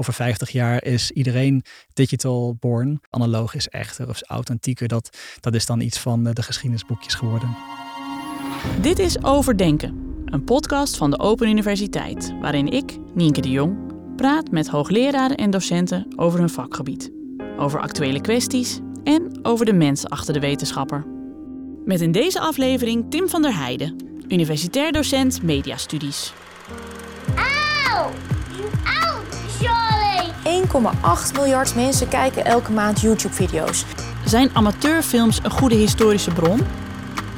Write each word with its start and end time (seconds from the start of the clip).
over 0.00 0.12
50 0.12 0.50
jaar 0.50 0.84
is 0.84 1.10
iedereen 1.10 1.64
digital 1.92 2.56
born. 2.60 3.00
Analoog 3.10 3.54
is 3.54 3.68
echter 3.68 4.08
of 4.08 4.22
authentieker. 4.22 4.88
Dat, 4.88 5.18
dat 5.40 5.54
is 5.54 5.66
dan 5.66 5.80
iets 5.80 5.98
van 5.98 6.24
de 6.24 6.42
geschiedenisboekjes 6.42 7.14
geworden. 7.14 7.56
Dit 8.80 8.98
is 8.98 9.24
Overdenken, 9.24 10.22
een 10.24 10.44
podcast 10.44 10.96
van 10.96 11.10
de 11.10 11.18
Open 11.18 11.48
Universiteit, 11.48 12.34
waarin 12.40 12.68
ik, 12.68 12.98
Nienke 13.14 13.40
de 13.40 13.50
Jong, 13.50 13.76
praat 14.16 14.50
met 14.50 14.68
hoogleraren 14.68 15.36
en 15.36 15.50
docenten 15.50 16.06
over 16.16 16.38
hun 16.38 16.50
vakgebied, 16.50 17.10
over 17.58 17.80
actuele 17.80 18.20
kwesties 18.20 18.78
en 19.04 19.38
over 19.42 19.66
de 19.66 19.72
mens 19.72 20.08
achter 20.08 20.34
de 20.34 20.40
wetenschapper. 20.40 21.06
Met 21.84 22.00
in 22.00 22.12
deze 22.12 22.40
aflevering 22.40 23.10
Tim 23.10 23.28
van 23.28 23.42
der 23.42 23.56
Heijden, 23.56 23.96
universitair 24.28 24.92
docent 24.92 25.42
mediastudies. 25.42 26.32
Auw! 27.34 28.29
1,8 30.60 31.32
miljard 31.34 31.74
mensen 31.74 32.08
kijken 32.08 32.44
elke 32.44 32.72
maand 32.72 33.00
YouTube-video's. 33.00 33.84
Zijn 34.24 34.50
amateurfilms 34.52 35.40
een 35.42 35.50
goede 35.50 35.74
historische 35.74 36.30
bron? 36.30 36.60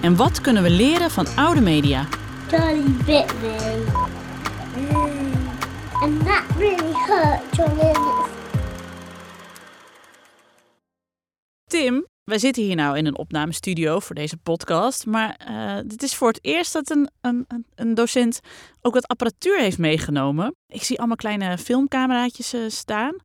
En 0.01 0.17
wat 0.17 0.41
kunnen 0.41 0.63
we 0.63 0.71
leren 0.71 1.11
van 1.11 1.27
oude 1.37 1.61
media? 1.61 2.07
Charlie 2.49 2.97
bit 3.05 3.33
me. 3.43 3.85
Mm. 4.77 5.11
And 6.01 6.25
that 6.25 6.43
really 6.59 6.93
hurt. 7.07 8.42
Wij 12.33 12.41
zitten 12.41 12.63
hier 12.63 12.77
nou 12.77 12.97
in 12.97 13.07
een 13.07 13.19
opnamestudio 13.19 13.99
voor 13.99 14.15
deze 14.15 14.37
podcast. 14.37 15.07
Maar 15.07 15.41
uh, 15.51 15.79
dit 15.87 16.03
is 16.03 16.15
voor 16.15 16.29
het 16.29 16.39
eerst 16.43 16.73
dat 16.73 16.91
een, 16.91 17.11
een, 17.21 17.47
een 17.75 17.95
docent 17.95 18.41
ook 18.81 18.95
wat 18.95 19.07
apparatuur 19.07 19.59
heeft 19.59 19.79
meegenomen. 19.79 20.55
Ik 20.67 20.83
zie 20.83 20.99
allemaal 20.99 21.17
kleine 21.17 21.59
filmcameraatjes 21.59 22.55
uh, 22.55 22.69
staan. 22.69 23.17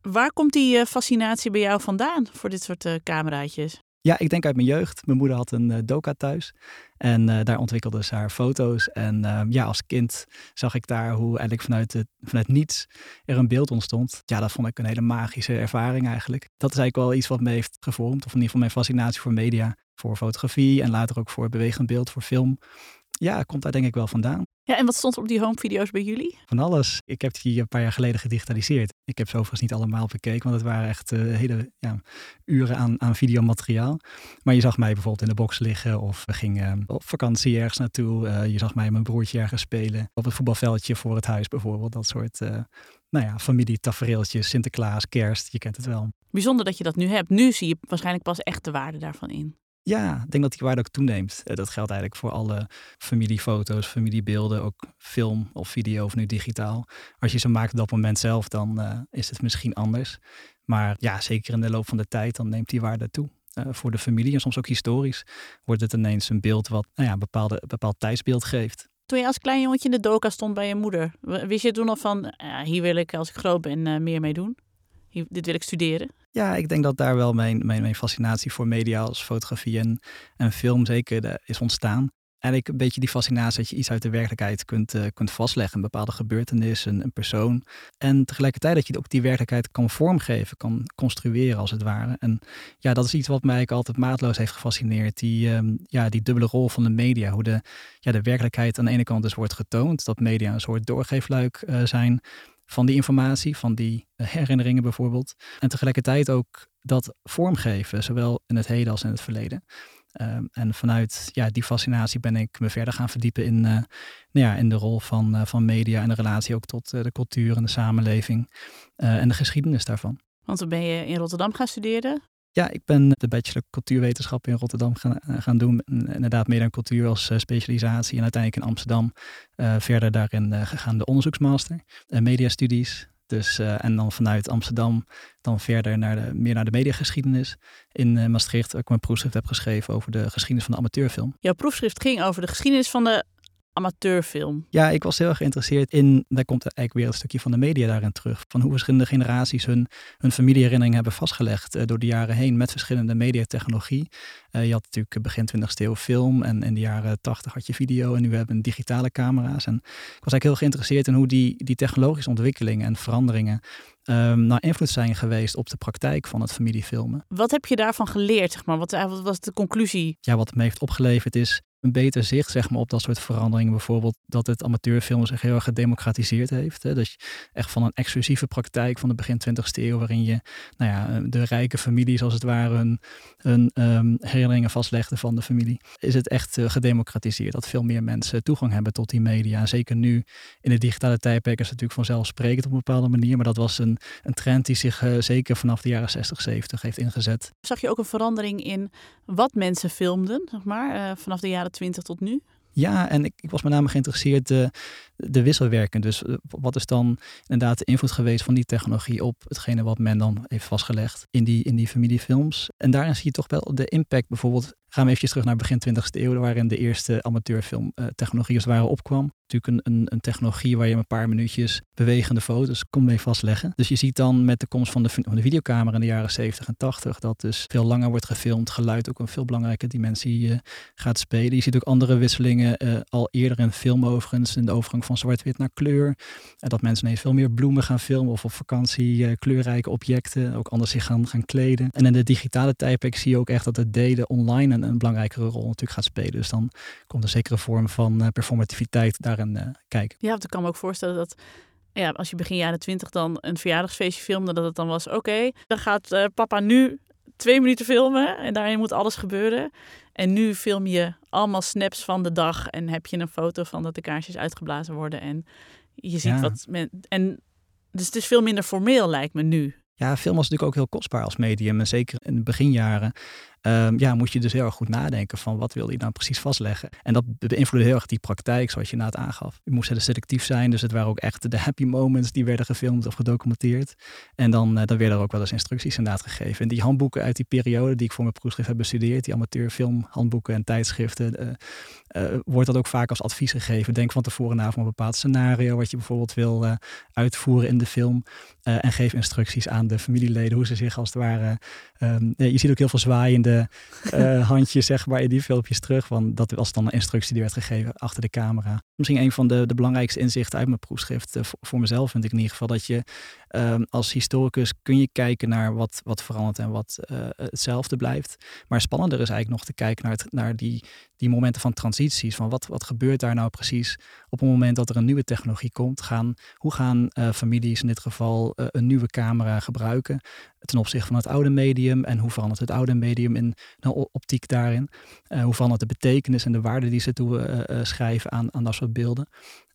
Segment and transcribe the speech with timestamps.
[0.00, 3.80] Waar komt die uh, fascinatie bij jou vandaan voor dit soort cameraatjes?
[4.06, 5.06] Ja, ik denk uit mijn jeugd.
[5.06, 6.54] Mijn moeder had een uh, doka thuis
[6.96, 8.88] en uh, daar ontwikkelde ze haar foto's.
[8.88, 12.88] En uh, ja, als kind zag ik daar hoe eigenlijk vanuit, vanuit niets
[13.24, 14.22] er een beeld ontstond.
[14.24, 16.48] Ja, dat vond ik een hele magische ervaring eigenlijk.
[16.56, 19.20] Dat is eigenlijk wel iets wat me heeft gevormd, of in ieder geval mijn fascinatie
[19.20, 22.58] voor media, voor fotografie en later ook voor bewegend beeld, voor film
[23.18, 24.44] ja, komt daar denk ik wel vandaan.
[24.62, 26.38] Ja, en wat stond er op die homevideo's bij jullie?
[26.46, 27.00] Van alles.
[27.04, 28.92] Ik heb die een paar jaar geleden gedigitaliseerd.
[29.04, 32.00] Ik heb ze overigens niet allemaal bekeken, want het waren echt uh, hele ja,
[32.44, 33.98] uren aan, aan videomateriaal.
[34.42, 37.78] Maar je zag mij bijvoorbeeld in de box liggen of we gingen op vakantie ergens
[37.78, 38.26] naartoe.
[38.26, 40.10] Uh, je zag mij mijn broertje ergens spelen.
[40.14, 41.92] Op het voetbalveldje voor het huis bijvoorbeeld.
[41.92, 42.48] Dat soort uh,
[43.10, 46.08] nou ja, familietafereeltjes, Sinterklaas, kerst, je kent het wel.
[46.30, 47.28] Bijzonder dat je dat nu hebt.
[47.28, 49.56] Nu zie je waarschijnlijk pas echt de waarde daarvan in.
[49.88, 51.42] Ja, ik denk dat die waarde ook toeneemt.
[51.44, 56.88] Eh, dat geldt eigenlijk voor alle familiefoto's, familiebeelden, ook film of video of nu digitaal.
[57.18, 60.18] Als je ze maakt op dat moment zelf, dan uh, is het misschien anders.
[60.64, 63.28] Maar ja, zeker in de loop van de tijd, dan neemt die waarde toe.
[63.54, 65.24] Uh, voor de familie en soms ook historisch
[65.64, 68.88] wordt het ineens een beeld wat nou ja, een bepaalde, bepaald tijdsbeeld geeft.
[69.04, 71.88] Toen je als klein jongetje in de doka stond bij je moeder, wist je toen
[71.88, 74.56] al van, hier wil ik als ik groot ben meer mee doen?
[75.10, 76.10] Dit wil ik studeren?
[76.36, 80.00] Ja, ik denk dat daar wel mijn, mijn, mijn fascinatie voor media als fotografie en,
[80.36, 82.10] en film zeker is ontstaan.
[82.38, 85.76] Eigenlijk een beetje die fascinatie dat je iets uit de werkelijkheid kunt, uh, kunt vastleggen.
[85.76, 87.62] Een bepaalde gebeurtenis, een, een, persoon.
[87.98, 92.16] En tegelijkertijd dat je ook die werkelijkheid kan vormgeven, kan construeren als het ware.
[92.18, 92.38] En
[92.78, 95.18] ja, dat is iets wat mij altijd maatloos heeft gefascineerd.
[95.18, 97.30] Die, um, ja, die dubbele rol van de media.
[97.30, 97.60] Hoe de,
[97.98, 100.04] ja, de werkelijkheid aan de ene kant dus wordt getoond.
[100.04, 102.20] Dat media een soort doorgeefluik uh, zijn
[102.66, 105.34] van die informatie, van die eh, herinneringen bijvoorbeeld.
[105.58, 109.64] En tegelijkertijd ook dat vormgeven, zowel in het heden als in het verleden.
[110.20, 113.86] Um, en vanuit ja, die fascinatie ben ik me verder gaan verdiepen in, uh, nou
[114.30, 117.56] ja, in de rol van, uh, van media en de relatie ook tot de cultuur
[117.56, 118.50] en de samenleving
[118.96, 120.20] en de geschiedenis daarvan.
[120.44, 122.22] Want dan ben je in Rotterdam gaan studeren?
[122.56, 125.82] Ja, ik ben de bachelor cultuurwetenschap in Rotterdam gaan, eh, gaan doen.
[125.86, 128.16] Inderdaad, meer dan cultuur als uh, specialisatie.
[128.16, 129.12] En uiteindelijk in Amsterdam
[129.56, 131.80] uh, verder daarin uh, gegaan de onderzoeksmaster.
[132.08, 133.08] mediastudies.
[133.26, 135.06] Dus, en dan vanuit Amsterdam
[135.40, 137.56] dan verder naar de, meer naar de mediageschiedenis.
[137.92, 141.36] In Maastricht, waar ik mijn proefschrift heb geschreven over de geschiedenis van de amateurfilm.
[141.40, 143.24] Jouw proefschrift ging over de geschiedenis van de
[143.76, 144.66] amateurfilm.
[144.70, 147.56] Ja, ik was heel erg geïnteresseerd in, daar komt eigenlijk weer een stukje van de
[147.56, 149.86] media daarin terug, van hoe verschillende generaties hun,
[150.18, 154.08] hun familieherinneringen hebben vastgelegd uh, door de jaren heen met verschillende mediatechnologie.
[154.52, 157.74] Uh, je had natuurlijk begin 20e eeuw film en in de jaren 80 had je
[157.74, 159.66] video en nu hebben we digitale camera's.
[159.66, 163.60] En ik was eigenlijk heel geïnteresseerd in hoe die, die technologische ontwikkelingen en veranderingen
[164.04, 167.24] um, nou invloed zijn geweest op de praktijk van het familiefilmen.
[167.28, 168.52] Wat heb je daarvan geleerd?
[168.52, 168.78] Zeg maar?
[168.78, 170.18] wat, wat was de conclusie?
[170.20, 173.18] Ja, wat het me heeft opgeleverd is een beter zicht zeg maar, op dat soort
[173.18, 173.72] veranderingen.
[173.72, 176.82] Bijvoorbeeld dat het amateurfilm zich heel erg gedemocratiseerd heeft.
[176.82, 176.94] Hè?
[176.94, 177.18] Dus
[177.52, 180.40] echt van een exclusieve praktijk van de begin 20e eeuw, waarin je
[180.76, 182.98] nou ja, de rijke families als het ware
[183.38, 187.52] hun, um, herinneringen vastlegden van de familie, is het echt uh, gedemocratiseerd.
[187.52, 189.66] Dat veel meer mensen toegang hebben tot die media.
[189.66, 190.24] Zeker nu
[190.60, 193.36] in het digitale tijdperk is het natuurlijk vanzelfsprekend op een bepaalde manier.
[193.36, 196.82] Maar dat was een, een trend die zich uh, zeker vanaf de jaren 60, 70
[196.82, 197.52] heeft ingezet.
[197.60, 198.90] Zag je ook een verandering in
[199.24, 202.40] wat mensen filmden, zeg maar, vanaf de jaren 20 tot nu?
[202.78, 204.70] Ja, en ik, ik was met name geïnteresseerd de,
[205.16, 206.02] de wisselwerking.
[206.02, 209.98] Dus eh, wat is dan inderdaad de invloed geweest van die technologie op hetgene wat
[209.98, 212.70] men dan heeft vastgelegd in die, in die familiefilms.
[212.76, 215.82] En daarin zie je toch wel de impact bijvoorbeeld Gaan we eventjes terug naar begin
[215.88, 219.32] 20e eeuw, waarin de eerste amateurfilmtechnologie als het ware opkwam.
[219.48, 223.72] Natuurlijk een, een, een, technologie waar je een paar minuutjes bewegende foto's kon mee vastleggen.
[223.76, 226.30] Dus je ziet dan met de komst van de, van de videocamera in de jaren
[226.30, 230.48] 70 en 80 dat dus veel langer wordt gefilmd, geluid ook een veel belangrijke dimensie
[230.48, 230.56] uh,
[230.94, 231.54] gaat spelen.
[231.54, 235.18] Je ziet ook andere wisselingen uh, al eerder in film overigens, in de overgang van
[235.18, 236.06] zwart-wit naar kleur.
[236.06, 236.14] Uh,
[236.58, 240.90] dat mensen ineens veel meer bloemen gaan filmen of op vakantie kleurrijke objecten, ook anders
[240.90, 241.90] zich gaan, gaan kleden.
[241.90, 244.98] En in de digitale tijdperk zie je ook echt dat het delen online een, een
[244.98, 246.32] belangrijkere rol natuurlijk gaat spelen.
[246.32, 246.70] Dus dan
[247.06, 250.18] komt een zekere vorm van performativiteit daarin kijken.
[250.20, 251.34] Ja, want ik kan me ook voorstellen dat
[251.92, 255.50] ja, als je begin jaren twintig dan een verjaardagsfeestje filmde, dat het dan was: oké,
[255.66, 257.00] dan gaat uh, papa nu
[257.36, 259.70] twee minuten filmen en daarin moet alles gebeuren.
[260.12, 263.82] En nu film je allemaal snaps van de dag en heb je een foto van
[263.82, 265.46] dat de kaarsjes uitgeblazen worden en
[265.94, 266.90] je ziet wat men.
[267.08, 267.40] En
[267.92, 269.74] dus het is veel minder formeel, lijkt me nu.
[269.94, 271.80] Ja, film was natuurlijk ook heel kostbaar als medium.
[271.80, 273.12] En zeker in de beginjaren
[273.66, 276.38] um, ja, moet je dus heel erg goed nadenken van wat wil je nou precies
[276.38, 276.88] vastleggen.
[277.02, 279.60] En dat beïnvloedde heel erg die praktijk zoals je na het aangaf.
[279.64, 283.06] Je moest selectief zijn, dus het waren ook echt de happy moments die werden gefilmd
[283.06, 283.94] of gedocumenteerd.
[284.34, 286.62] En dan, uh, dan werden er ook wel eens instructies inderdaad gegeven.
[286.62, 290.54] En die handboeken uit die periode die ik voor mijn proefschrift heb bestudeerd, die amateurfilmhandboeken
[290.54, 291.48] en tijdschriften, uh,
[292.32, 293.94] uh, wordt dat ook vaak als advies gegeven.
[293.94, 296.76] Denk van tevoren na van een bepaald scenario wat je bijvoorbeeld wil
[297.12, 298.24] uitvoeren in de film.
[298.62, 301.58] en geef instructies aan de familieleden hoe ze zich als het ware...
[302.00, 303.55] Um, je ziet ook heel veel zwaaiende
[304.14, 306.08] uh, handjes zeg maar in die filmpjes terug.
[306.08, 308.82] Want dat was dan een instructie die werd gegeven achter de camera.
[308.94, 311.36] Misschien een van de, de belangrijkste inzichten uit mijn proefschrift.
[311.36, 313.02] Uh, voor, mezelf vind ik in ieder geval dat je
[313.56, 318.44] um, als historicus kun je kijken naar wat, wat verandert en wat uh, hetzelfde blijft.
[318.68, 320.84] Maar spannender is eigenlijk nog te kijken naar, het, naar die,
[321.16, 322.36] die momenten van transities.
[322.36, 323.98] Van wat, wat gebeurt daar nou precies
[324.28, 326.00] op het moment dat er een nieuwe technologie komt?
[326.00, 330.20] Gaan, hoe gaan families in dit geval een nieuwe camera gebruiken?
[330.66, 334.48] ten opzichte van het oude medium en hoe verandert het oude medium in de optiek
[334.48, 334.88] daarin.
[335.42, 338.92] Hoe verandert de betekenis en de waarde die ze toe schrijven aan, aan dat soort
[338.92, 339.28] beelden.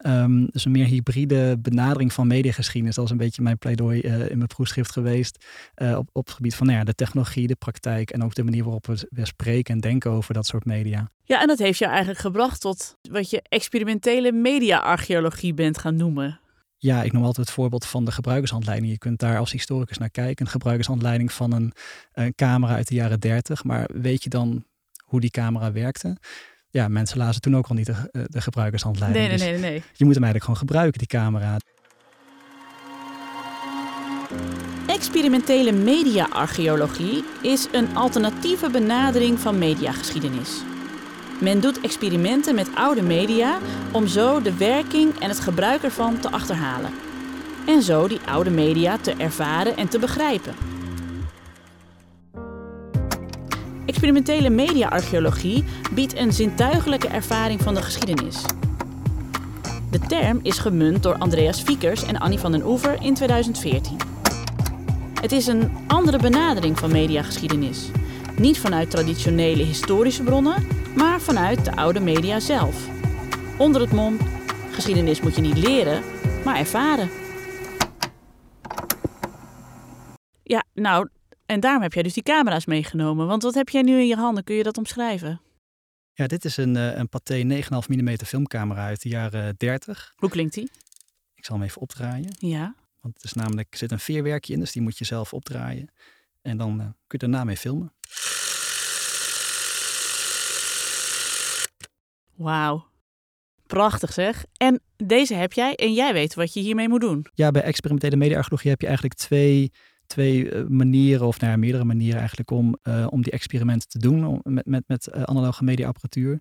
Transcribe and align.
Um, 0.08 0.48
dus 0.52 0.66
een 0.66 0.72
meer 0.72 0.86
hybride 0.86 1.58
benadering 1.60 2.14
van 2.14 2.28
mediageschiedenis. 2.28 2.96
Dat 2.96 3.06
is 3.06 3.12
een 3.12 3.18
beetje 3.18 3.42
mijn 3.42 3.58
pleidooi 3.58 4.00
in 4.02 4.38
mijn 4.38 4.48
proefschrift 4.48 4.92
geweest. 4.92 5.46
op, 5.76 6.10
op 6.12 6.26
het 6.26 6.36
gebied 6.36 6.56
van 6.56 6.68
nou 6.68 6.80
ja, 6.80 6.84
de 6.84 6.96
technologie, 6.96 7.48
de 7.48 7.56
praktijk 7.56 8.10
en 8.10 8.24
ook 8.24 8.36
de 8.36 8.44
manier 8.44 8.64
waarop 8.64 8.88
we, 8.88 9.08
we 9.10 9.26
spreken 9.26 9.74
en 9.74 9.80
denken 9.80 10.12
over 10.12 10.34
dat 10.34 10.46
soort 10.46 10.66
media. 10.66 11.12
Ja, 11.24 11.42
en 11.42 11.48
dat 11.48 11.60
heeft 11.60 11.80
je 11.80 11.86
eigenlijk 11.86 12.20
gebracht 12.20 12.62
tot 12.62 12.98
wat 13.02 13.30
je 13.30 13.42
experimentele 13.50 14.32
media-archeologie 14.32 15.54
bent 15.54 15.78
gaan 15.78 15.96
noemen. 15.96 16.40
Ja, 16.78 17.04
ik 17.04 17.12
noem 17.12 17.24
altijd 17.24 17.46
het 17.46 17.56
voorbeeld 17.56 17.86
van 17.86 18.06
de 18.06 18.12
gebruikershandleiding. 18.12 18.92
Je 18.92 18.98
kunt 18.98 19.20
daar 19.20 19.38
als 19.38 19.52
historicus 19.52 19.98
naar 19.98 20.10
kijken. 20.10 20.46
Een 20.46 20.52
gebruikershandleiding 20.52 21.32
van 21.32 21.52
een, 21.52 21.74
een 22.14 22.36
camera 22.36 22.74
uit 22.74 22.88
de 22.88 22.96
jaren 22.96 23.20
30. 23.20 23.64
Maar 23.64 23.90
weet 23.94 24.24
je 24.24 24.30
dan 24.30 24.66
hoe 25.06 25.20
die 25.20 25.30
camera 25.30 25.72
werkte? 25.72 26.18
Ja, 26.72 26.88
mensen 26.88 27.18
lazen 27.18 27.42
toen 27.42 27.56
ook 27.56 27.68
al 27.68 27.76
niet 27.76 27.86
de, 27.86 28.10
eh, 28.12 28.22
de 28.26 28.42
gebruikershandleiding. 28.42 29.28
Nee, 29.28 29.38
nee, 29.38 29.52
nee, 29.52 29.60
nee. 29.60 29.80
Dus 29.80 29.98
je 29.98 30.06
moet 30.06 30.16
hem 30.16 30.24
eigenlijk 30.24 30.44
gewoon 30.44 30.60
gebruiken, 30.60 31.00
die 31.00 31.08
camera. 31.08 31.58
Experimentele 34.88 35.72
media-archeologie 35.72 37.24
is 37.42 37.68
een 37.72 37.96
alternatieve 37.96 38.70
benadering 38.70 39.40
van 39.40 39.58
mediageschiedenis. 39.58 40.62
Men 41.40 41.60
doet 41.60 41.82
experimenten 41.82 42.56
met 42.56 42.76
oude 42.76 43.02
media 43.02 43.58
om 43.92 44.08
zo 44.08 44.42
de 44.42 44.58
werking 44.58 45.20
en 45.20 45.30
het 45.30 45.40
gebruik 45.40 45.84
ervan 45.84 46.20
te 46.20 46.32
achterhalen. 46.32 46.92
En 47.68 47.82
zo 47.82 48.08
die 48.08 48.20
oude 48.26 48.50
media 48.50 48.98
te 48.98 49.14
ervaren 49.14 49.78
en 49.78 49.88
te 49.88 50.00
begrijpen. 50.00 50.54
Experimentele 53.92 54.50
media-archeologie 54.50 55.64
biedt 55.92 56.18
een 56.18 56.34
zintuigelijke 56.34 57.08
ervaring 57.08 57.62
van 57.62 57.74
de 57.74 57.82
geschiedenis. 57.82 58.42
De 59.90 60.00
term 60.00 60.40
is 60.44 60.58
gemunt 60.58 61.04
door 61.04 61.16
Andreas 61.16 61.64
Viekers 61.64 62.04
en 62.04 62.20
Annie 62.20 62.40
van 62.40 62.52
den 62.52 62.66
Oever 62.66 63.02
in 63.02 63.14
2014. 63.14 63.98
Het 65.22 65.32
is 65.32 65.48
een 65.48 65.72
andere 65.88 66.18
benadering 66.18 66.80
van 66.80 66.92
mediageschiedenis. 66.92 67.90
Niet 68.38 68.60
vanuit 68.60 68.92
traditionele 68.92 69.64
historische 69.64 70.24
bronnen, 70.24 70.68
maar 70.96 71.22
vanuit 71.22 71.66
de 71.66 71.76
oude 71.76 72.00
media 72.00 72.40
zelf. 72.40 72.88
Onder 73.58 73.82
het 73.82 73.92
mom: 73.92 74.18
geschiedenis 74.72 75.22
moet 75.22 75.36
je 75.36 75.42
niet 75.42 75.58
leren, 75.58 76.04
maar 76.46 76.58
ervaren. 76.58 77.10
Ja, 80.44 80.64
nou, 80.74 81.08
en 81.52 81.60
daarom 81.60 81.82
heb 81.82 81.94
jij 81.94 82.04
dus 82.04 82.14
die 82.14 82.24
camera's 82.24 82.66
meegenomen. 82.66 83.28
Want 83.28 83.44
wat 83.44 83.54
heb 83.54 83.70
jij 83.70 83.82
nu 83.82 84.00
in 84.00 84.08
je 84.08 84.16
handen? 84.16 84.44
Kun 84.44 84.56
je 84.56 84.64
dat 84.64 84.78
omschrijven? 84.78 85.42
Ja, 86.14 86.28
dit 86.28 86.46
is 86.46 86.58
een, 86.58 86.76
eh, 86.76 86.98
een 86.98 87.10
Pathé 87.10 87.44
9,5 87.44 87.88
mm 87.88 88.18
filmcamera 88.26 88.86
uit 88.86 89.02
de 89.02 89.10
jaren 89.10 89.56
30. 89.58 90.14
Hoe 90.16 90.30
klinkt 90.30 90.54
die? 90.54 90.72
Ik 91.36 91.46
zal 91.46 91.56
hem 91.56 91.66
even 91.66 91.82
opdraaien. 91.82 92.36
Ja. 92.40 92.76
Want 93.00 93.14
het 93.14 93.24
is 93.24 93.34
namelijk, 93.34 93.68
er 93.72 93.78
zit 93.78 93.92
een 93.92 94.00
veerwerkje 94.00 94.54
in, 94.54 94.60
dus 94.60 94.72
die 94.72 94.82
moet 94.82 94.98
je 94.98 95.06
zelf 95.06 95.34
opdraaien. 95.34 95.88
En 96.42 96.58
dan 96.58 96.72
uh, 96.72 96.78
kun 96.78 96.94
je 97.08 97.18
daarna 97.18 97.44
mee 97.44 97.58
filmen. 97.58 97.94
Wauw. 102.36 102.86
Prachtig 103.68 104.14
zeg. 104.14 104.46
En 104.58 104.82
deze 104.96 105.34
heb 105.34 105.54
jij 105.54 105.76
en 105.76 105.94
jij 105.94 106.14
weet 106.14 106.34
wat 106.34 106.54
je 106.54 106.60
hiermee 106.60 106.90
moet 106.90 107.02
doen. 107.02 107.26
Ja, 107.34 107.52
bij 107.52 107.62
experimentele 107.62 108.16
media-archeologie 108.16 108.70
heb 108.70 108.82
je 108.82 108.88
eigenlijk 108.88 109.16
twee, 109.16 109.72
twee 110.12 110.50
eh, 110.50 110.68
manieren, 110.68 111.28
of 111.28 111.40
nou 111.40 111.52
ja, 111.52 111.58
meerdere 111.58 111.84
manieren 111.84 112.20
eigenlijk, 112.20 112.52
om, 112.52 112.78
uh, 112.84 113.08
om 113.10 113.22
die 113.22 113.32
experimenten 113.32 113.90
te 113.90 114.00
doen 114.00 114.42
met, 114.44 114.66
met, 114.66 114.84
met 114.88 115.10
uh, 115.16 115.24
analoge 115.24 115.64
mediaapparatuur. 115.64 116.40